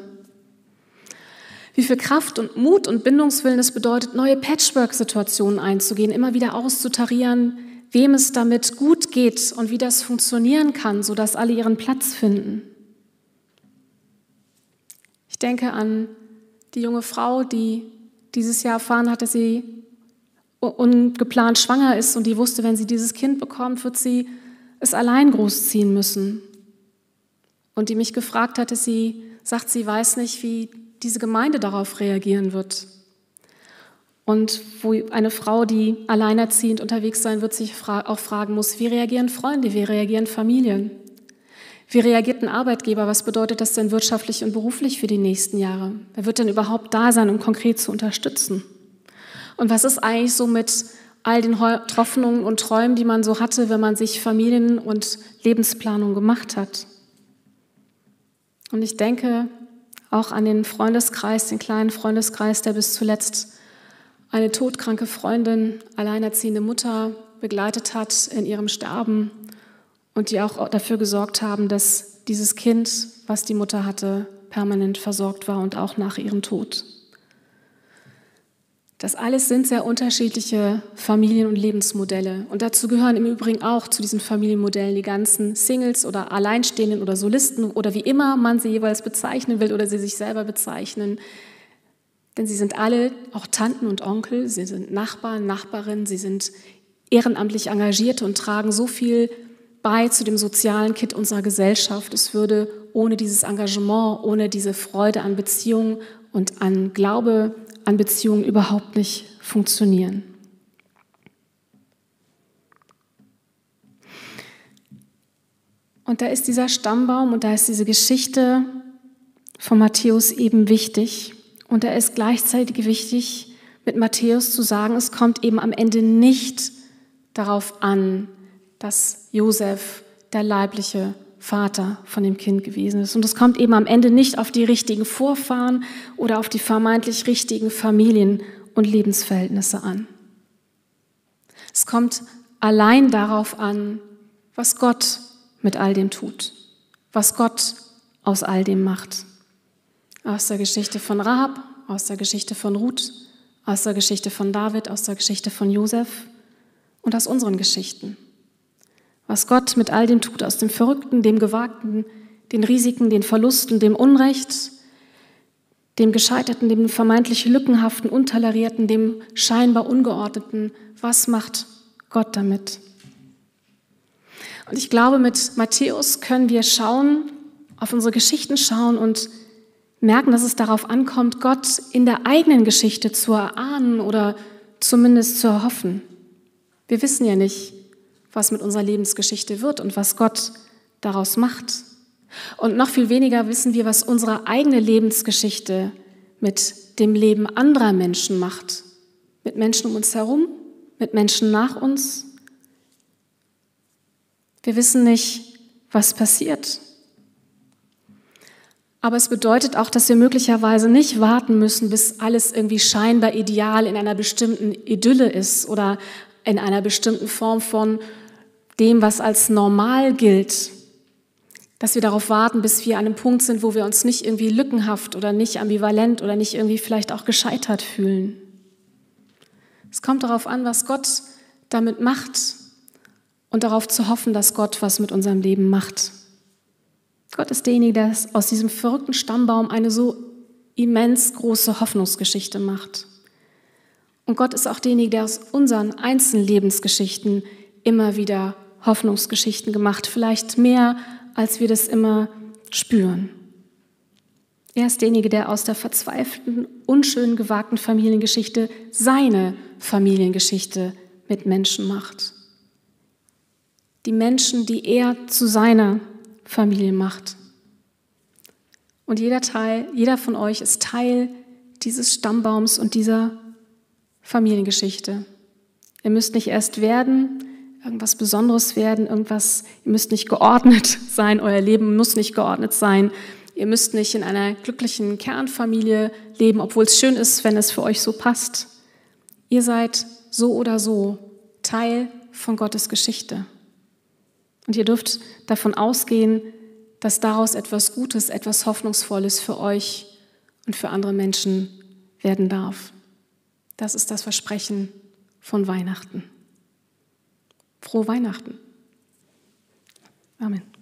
wie 1.77 1.83
viel 1.83 1.99
Kraft 1.99 2.39
und 2.39 2.57
Mut 2.57 2.89
und 2.89 3.05
Bindungswillen 3.05 3.59
es 3.59 3.71
bedeutet, 3.71 4.15
neue 4.15 4.39
Patchwork-Situationen 4.39 5.59
einzugehen, 5.59 6.11
immer 6.11 6.33
wieder 6.33 6.55
auszutarieren, 6.55 7.59
wem 7.91 8.15
es 8.15 8.33
damit 8.33 8.77
gut 8.77 9.13
geht 9.13 9.53
und 9.53 9.71
wie 9.71 9.77
das 9.77 10.03
funktionieren 10.03 10.73
kann, 10.73 11.03
sodass 11.03 11.37
alle 11.37 11.53
ihren 11.53 11.77
Platz 11.77 12.15
finden. 12.15 12.63
Ich 15.29 15.39
denke 15.39 15.73
an 15.73 16.09
die 16.75 16.81
junge 16.81 17.03
Frau, 17.03 17.45
die 17.45 17.85
dieses 18.35 18.63
Jahr 18.63 18.75
erfahren 18.75 19.11
hat, 19.11 19.21
dass 19.21 19.33
sie 19.33 19.63
ungeplant 20.61 21.59
schwanger 21.59 21.99
ist 21.99 22.17
und 22.17 22.27
die 22.27 22.39
wusste, 22.39 22.63
wenn 22.63 22.77
sie 22.77 22.87
dieses 22.87 23.13
Kind 23.13 23.39
bekommt, 23.39 23.85
wird 23.85 23.99
sie 23.99 24.29
es 24.81 24.95
allein 24.95 25.31
großziehen 25.31 25.93
müssen. 25.93 26.41
Und 27.75 27.91
die 27.91 27.95
mich 27.95 28.15
gefragt 28.15 28.59
hatte, 28.59 28.77
sie 28.77 29.23
sagt, 29.45 29.69
sie 29.69 29.85
weiß 29.85 30.17
nicht, 30.17 30.43
wie 30.43 30.71
diese 31.07 31.21
Gemeinde 31.21 31.61
darauf 31.61 32.01
reagieren 32.01 32.53
wird. 32.53 32.89
Und 34.25 34.61
wo 34.83 34.93
eine 35.11 35.31
Frau, 35.31 35.65
die 35.65 35.97
alleinerziehend 36.09 36.81
unterwegs 36.81 37.23
sein 37.23 37.43
wird, 37.43 37.55
sich 37.55 37.73
auch 37.89 38.19
fragen 38.19 38.55
muss, 38.55 38.81
wie 38.81 38.89
reagieren 38.89 39.29
Freunde, 39.29 39.73
wie 39.73 39.85
reagieren 39.85 40.27
Familien? 40.27 40.91
Wie 41.89 42.01
reagiert 42.01 42.43
ein 42.43 42.49
Arbeitgeber? 42.49 43.07
Was 43.07 43.23
bedeutet 43.23 43.61
das 43.61 43.75
denn 43.75 43.93
wirtschaftlich 43.93 44.43
und 44.43 44.53
beruflich 44.53 44.99
für 44.99 45.07
die 45.07 45.19
nächsten 45.19 45.59
Jahre? 45.59 45.93
Wer 46.15 46.27
wird 46.27 46.41
denn 46.41 46.49
überhaupt 46.49 46.93
da 46.93 47.13
sein, 47.13 47.31
um 47.31 47.39
konkret 47.39 47.79
zu 47.79 47.93
unterstützen? 47.93 48.65
Und 49.57 49.71
was 49.71 49.85
ist 49.85 49.99
eigentlich 49.99 50.35
so 50.35 50.49
mit 50.49 50.87
all 51.23 51.41
den 51.41 51.61
Hoffnungen 51.61 52.43
und 52.43 52.59
Träumen, 52.59 52.97
die 52.97 53.05
man 53.05 53.23
so 53.23 53.39
hatte, 53.39 53.69
wenn 53.69 53.81
man 53.81 53.95
sich 53.95 54.21
Familien- 54.21 54.81
und 54.81 55.21
Lebensplanung 55.45 56.15
gemacht 56.15 56.57
hat? 56.57 56.89
Und 58.73 58.83
ich 58.83 58.97
denke, 58.97 59.47
auch 60.11 60.33
an 60.33 60.45
den 60.45 60.65
Freundeskreis, 60.65 61.49
den 61.49 61.59
kleinen 61.59 61.91
Freundeskreis, 61.91 62.63
der 62.63 62.73
bis 62.73 62.95
zuletzt 62.95 63.55
eine 64.31 64.51
todkranke 64.51 65.07
Freundin, 65.07 65.81
alleinerziehende 65.97 66.61
Mutter 66.61 67.13
begleitet 67.41 67.95
hat 67.95 68.29
in 68.29 68.47
ihrem 68.47 68.69
Sterben 68.69 69.31
und 70.15 70.31
die 70.31 70.41
auch 70.41 70.69
dafür 70.69 70.97
gesorgt 70.97 71.43
haben, 71.43 71.69
dass 71.69 72.25
dieses 72.25 72.57
Kind, 72.57 72.91
was 73.27 73.45
die 73.45 73.55
Mutter 73.55 73.85
hatte, 73.85 74.27
permanent 74.51 74.99
versorgt 74.99 75.49
war 75.49 75.61
und 75.61 75.77
auch 75.77 75.97
nach 75.97 76.19
ihrem 76.19 76.43
Tod. 76.43 76.85
Das 78.99 79.15
alles 79.15 79.49
sind 79.49 79.67
sehr 79.67 79.85
unterschiedliche 79.85 80.83
Familien- 80.95 81.49
und 81.49 81.57
Lebensmodelle. 81.57 82.47
Und 82.49 82.63
dazu 82.63 82.89
gehören 82.89 83.17
im 83.17 83.27
Übrigen 83.27 83.63
auch 83.63 83.89
zu 83.89 84.01
diesen 84.01 84.21
Familienmodellen 84.21 84.95
die 84.95 85.03
ganzen 85.03 85.55
Singles 85.55 86.07
oder 86.07 86.33
Alleinstehenden 86.33 87.03
oder 87.03 87.15
Solisten 87.15 87.71
oder 87.71 87.93
wie 87.93 88.01
immer 88.01 88.37
man 88.37 88.59
sie 88.59 88.71
jeweils 88.71 89.03
bezeichnen 89.03 89.61
will 89.61 89.75
oder 89.75 89.87
sie 89.87 89.99
sich 89.99 90.17
selber 90.17 90.45
bezeichnen. 90.45 91.19
Denn 92.39 92.47
sie 92.47 92.57
sind 92.57 92.79
alle 92.79 93.13
auch 93.33 93.47
Tanten 93.47 93.87
und 93.87 94.01
Onkel, 94.01 94.49
sie 94.49 94.65
sind 94.65 94.91
Nachbarn, 94.91 95.45
Nachbarinnen, 95.45 96.07
sie 96.07 96.19
sind 96.19 96.51
ehrenamtlich 97.11 97.67
Engagierte 97.67 98.25
und 98.25 98.39
tragen 98.39 98.73
so 98.73 98.87
viel 98.87 99.31
bei 99.83 100.09
zu 100.09 100.25
dem 100.25 100.39
sozialen 100.39 100.95
Kit 100.95 101.13
unserer 101.13 101.43
Gesellschaft. 101.43 102.15
Es 102.15 102.33
würde 102.33 102.69
ohne 102.95 103.19
dieses 103.19 103.43
Engagement, 103.43 104.25
ohne 104.25 104.49
diese 104.49 104.73
Freude 104.73 105.21
an 105.21 105.37
Beziehungen 105.37 105.99
und 106.33 106.61
an 106.61 106.93
Glaube 106.93 107.55
an 107.87 107.97
Beziehungen 107.97 108.45
überhaupt 108.45 108.97
nicht 108.97 109.25
funktionieren. 109.41 110.23
Und 116.05 116.21
da 116.21 116.27
ist 116.27 116.47
dieser 116.47 116.69
Stammbaum 116.69 117.33
und 117.33 117.43
da 117.43 117.55
ist 117.55 117.69
diese 117.69 117.85
Geschichte 117.85 118.65
von 119.59 119.79
Matthäus 119.79 120.31
eben 120.31 120.69
wichtig. 120.69 121.35
Und 121.69 121.85
da 121.85 121.93
ist 121.93 122.15
gleichzeitig 122.15 122.85
wichtig, 122.85 123.53
mit 123.85 123.97
Matthäus 123.97 124.53
zu 124.53 124.63
sagen, 124.63 124.95
es 124.97 125.13
kommt 125.13 125.45
eben 125.45 125.59
am 125.59 125.73
Ende 125.73 126.03
nicht 126.03 126.73
darauf 127.35 127.83
an, 127.83 128.29
dass 128.79 129.29
Josef 129.33 130.03
der 130.33 130.43
leibliche 130.43 131.15
Vater 131.47 131.99
von 132.05 132.25
dem 132.25 132.37
Kind 132.39 132.65
gewesen 132.65 133.03
ist. 133.03 133.15
Und 133.15 133.25
es 133.25 133.37
kommt 133.37 133.57
eben 133.57 133.73
am 133.73 133.87
Ende 133.87 134.11
nicht 134.11 134.37
auf 134.37 134.51
die 134.51 134.65
richtigen 134.65 135.05
Vorfahren 135.05 135.85
oder 136.17 136.41
auf 136.41 136.49
die 136.49 136.59
vermeintlich 136.59 137.29
richtigen 137.29 137.71
Familien 137.71 138.43
und 138.75 138.85
Lebensverhältnisse 138.85 139.85
an. 139.85 140.09
Es 141.73 141.87
kommt 141.87 142.25
allein 142.59 143.13
darauf 143.13 143.61
an, 143.61 144.01
was 144.57 144.75
Gott 144.75 145.21
mit 145.63 145.77
all 145.77 145.95
dem 145.95 146.11
tut, 146.11 146.53
was 147.13 147.37
Gott 147.37 147.77
aus 148.25 148.43
all 148.43 148.65
dem 148.65 148.83
macht. 148.83 149.25
Aus 150.25 150.49
der 150.49 150.59
Geschichte 150.59 150.99
von 150.99 151.21
Rahab, 151.21 151.63
aus 151.87 152.07
der 152.07 152.17
Geschichte 152.17 152.57
von 152.57 152.75
Ruth, 152.75 153.13
aus 153.65 153.85
der 153.85 153.95
Geschichte 153.95 154.31
von 154.31 154.53
David, 154.53 154.91
aus 154.91 155.05
der 155.05 155.15
Geschichte 155.15 155.51
von 155.51 155.71
Josef 155.71 156.09
und 157.03 157.15
aus 157.15 157.29
unseren 157.29 157.57
Geschichten. 157.57 158.17
Was 159.27 159.47
Gott 159.47 159.77
mit 159.77 159.91
all 159.91 160.07
dem 160.07 160.21
tut, 160.21 160.43
aus 160.43 160.59
dem 160.59 160.71
Verrückten, 160.71 161.23
dem 161.23 161.39
Gewagten, 161.39 162.05
den 162.53 162.65
Risiken, 162.65 163.11
den 163.11 163.23
Verlusten, 163.23 163.81
dem 163.81 163.97
Unrecht, 163.97 164.71
dem 165.99 166.13
Gescheiterten, 166.13 166.69
dem 166.69 166.89
vermeintlich 166.89 167.47
Lückenhaften, 167.47 168.11
Untolerierten, 168.11 168.87
dem 168.87 169.23
scheinbar 169.35 169.87
Ungeordneten. 169.87 170.73
Was 171.01 171.27
macht 171.27 171.67
Gott 172.11 172.37
damit? 172.37 172.81
Und 174.71 174.77
ich 174.77 174.91
glaube, 174.91 175.19
mit 175.19 175.53
Matthäus 175.57 176.21
können 176.21 176.49
wir 176.49 176.63
schauen, 176.63 177.31
auf 177.79 177.93
unsere 177.93 178.13
Geschichten 178.13 178.57
schauen 178.57 178.99
und 178.99 179.29
merken, 180.01 180.33
dass 180.33 180.43
es 180.43 180.57
darauf 180.57 180.91
ankommt, 180.91 181.41
Gott 181.41 181.67
in 181.93 182.05
der 182.07 182.27
eigenen 182.27 182.65
Geschichte 182.65 183.13
zu 183.13 183.33
erahnen 183.33 184.01
oder 184.01 184.37
zumindest 184.81 185.41
zu 185.41 185.49
erhoffen. 185.49 186.03
Wir 186.89 187.03
wissen 187.03 187.25
ja 187.27 187.37
nicht, 187.37 187.73
was 188.37 188.53
mit 188.53 188.61
unserer 188.61 188.83
Lebensgeschichte 188.83 189.63
wird 189.63 189.81
und 189.81 189.97
was 189.97 190.17
Gott 190.17 190.53
daraus 191.01 191.37
macht. 191.37 191.73
Und 192.59 192.77
noch 192.77 192.89
viel 192.89 193.09
weniger 193.09 193.49
wissen 193.49 193.75
wir, 193.75 193.85
was 193.85 194.03
unsere 194.03 194.47
eigene 194.47 194.79
Lebensgeschichte 194.79 195.91
mit 196.41 196.99
dem 196.99 197.15
Leben 197.15 197.47
anderer 197.47 197.93
Menschen 197.93 198.39
macht. 198.39 198.85
Mit 199.43 199.57
Menschen 199.57 199.91
um 199.91 199.97
uns 199.97 200.15
herum, 200.15 200.49
mit 200.99 201.15
Menschen 201.15 201.51
nach 201.51 201.81
uns. 201.81 202.27
Wir 204.63 204.77
wissen 204.77 205.05
nicht, 205.05 205.59
was 205.91 206.15
passiert. 206.15 206.81
Aber 209.01 209.17
es 209.17 209.29
bedeutet 209.29 209.77
auch, 209.77 209.89
dass 209.89 210.09
wir 210.09 210.17
möglicherweise 210.17 210.89
nicht 210.89 211.21
warten 211.21 211.59
müssen, 211.59 211.91
bis 211.91 212.19
alles 212.19 212.53
irgendwie 212.53 212.81
scheinbar 212.81 213.35
ideal 213.35 213.87
in 213.87 213.97
einer 213.97 214.17
bestimmten 214.17 214.73
Idylle 214.73 215.31
ist 215.31 215.69
oder 215.69 215.97
in 216.45 216.59
einer 216.59 216.83
bestimmten 216.83 217.29
Form 217.29 217.61
von 217.61 218.01
dem, 218.81 219.03
was 219.03 219.21
als 219.21 219.49
normal 219.49 220.15
gilt, 220.15 220.71
dass 221.79 221.95
wir 221.95 222.03
darauf 222.03 222.31
warten, 222.31 222.63
bis 222.63 222.87
wir 222.87 222.99
an 222.99 223.07
einem 223.07 223.15
Punkt 223.15 223.43
sind, 223.43 223.63
wo 223.63 223.75
wir 223.75 223.85
uns 223.85 224.05
nicht 224.05 224.25
irgendwie 224.25 224.49
lückenhaft 224.49 225.15
oder 225.15 225.33
nicht 225.33 225.61
ambivalent 225.61 226.23
oder 226.23 226.37
nicht 226.37 226.55
irgendwie 226.55 226.79
vielleicht 226.79 227.13
auch 227.13 227.25
gescheitert 227.25 227.83
fühlen. 227.83 228.37
Es 229.91 230.03
kommt 230.03 230.23
darauf 230.23 230.47
an, 230.47 230.65
was 230.65 230.87
Gott 230.87 231.09
damit 231.69 232.01
macht 232.01 232.39
und 233.51 233.63
darauf 233.63 233.89
zu 233.89 234.09
hoffen, 234.09 234.33
dass 234.33 234.55
Gott 234.55 234.83
was 234.83 234.99
mit 234.99 235.13
unserem 235.13 235.41
Leben 235.41 235.69
macht. 235.69 236.13
Gott 237.37 237.51
ist 237.51 237.67
derjenige, 237.67 237.93
der 237.93 238.17
aus 238.33 238.49
diesem 238.49 238.71
verrückten 238.71 239.13
Stammbaum 239.13 239.71
eine 239.71 239.91
so 239.91 240.17
immens 240.75 241.35
große 241.35 241.81
Hoffnungsgeschichte 241.81 242.59
macht. 242.59 243.07
Und 244.25 244.37
Gott 244.37 244.55
ist 244.55 244.67
auch 244.67 244.81
derjenige, 244.81 245.11
der 245.11 245.25
aus 245.25 245.41
unseren 245.53 245.93
einzelnen 245.93 246.47
Lebensgeschichten 246.47 247.43
immer 247.85 248.17
wieder 248.17 248.57
Hoffnungsgeschichten 248.85 249.73
gemacht, 249.73 250.07
vielleicht 250.07 250.59
mehr, 250.59 250.97
als 251.35 251.61
wir 251.61 251.69
das 251.69 251.89
immer 251.89 252.29
spüren. 252.71 253.31
Er 254.75 254.87
ist 254.87 255.01
derjenige, 255.01 255.31
der 255.31 255.49
aus 255.49 255.65
der 255.65 255.75
verzweifelten, 255.75 256.67
unschönen, 256.85 257.37
gewagten 257.37 257.79
Familiengeschichte 257.79 258.69
seine 258.91 259.55
Familiengeschichte 259.79 260.93
mit 261.29 261.47
Menschen 261.47 261.89
macht. 261.89 262.35
Die 264.05 264.13
Menschen, 264.13 264.67
die 264.67 264.85
er 264.85 265.17
zu 265.29 265.47
seiner 265.47 266.01
Familie 266.45 266.93
macht. 266.93 267.37
Und 269.07 269.19
jeder 269.19 269.41
Teil, 269.41 269.89
jeder 269.95 270.19
von 270.19 270.37
euch 270.37 270.61
ist 270.61 270.83
Teil 270.83 271.31
dieses 271.83 272.13
Stammbaums 272.13 272.79
und 272.79 272.95
dieser 272.95 273.39
Familiengeschichte. 274.21 275.25
Ihr 276.03 276.11
müsst 276.11 276.35
nicht 276.35 276.49
erst 276.49 276.81
werden, 276.81 277.45
irgendwas 277.87 278.17
Besonderes 278.17 278.77
werden, 278.77 279.07
irgendwas, 279.07 279.65
ihr 279.85 279.93
müsst 279.93 280.11
nicht 280.11 280.29
geordnet 280.29 280.87
sein, 281.11 281.41
euer 281.41 281.61
Leben 281.61 281.97
muss 281.97 282.17
nicht 282.17 282.35
geordnet 282.35 282.73
sein. 282.75 283.11
Ihr 283.55 283.67
müsst 283.67 283.95
nicht 283.95 284.15
in 284.15 284.23
einer 284.23 284.53
glücklichen 284.55 285.17
Kernfamilie 285.17 286.13
leben, 286.37 286.61
obwohl 286.61 286.85
es 286.85 286.99
schön 286.99 287.17
ist, 287.17 287.43
wenn 287.43 287.57
es 287.57 287.71
für 287.71 287.83
euch 287.83 288.03
so 288.03 288.13
passt. 288.13 288.69
Ihr 289.49 289.63
seid 289.63 290.05
so 290.31 290.53
oder 290.55 290.79
so 290.79 291.19
Teil 291.63 292.09
von 292.33 292.57
Gottes 292.57 292.91
Geschichte. 292.91 293.47
Und 294.67 294.77
ihr 294.77 294.85
dürft 294.85 295.21
davon 295.47 295.73
ausgehen, 295.73 296.43
dass 297.01 297.21
daraus 297.21 297.55
etwas 297.55 297.95
Gutes, 297.95 298.29
etwas 298.29 298.67
Hoffnungsvolles 298.67 299.41
für 299.41 299.59
euch 299.59 300.19
und 300.67 300.77
für 300.77 300.91
andere 300.91 301.15
Menschen 301.15 301.83
werden 302.21 302.51
darf. 302.51 302.93
Das 303.79 303.95
ist 303.95 304.11
das 304.11 304.23
Versprechen 304.23 304.93
von 305.41 305.67
Weihnachten. 305.67 306.25
Frohe 307.87 308.09
Weihnachten. 308.09 308.59
Amen. 310.41 310.76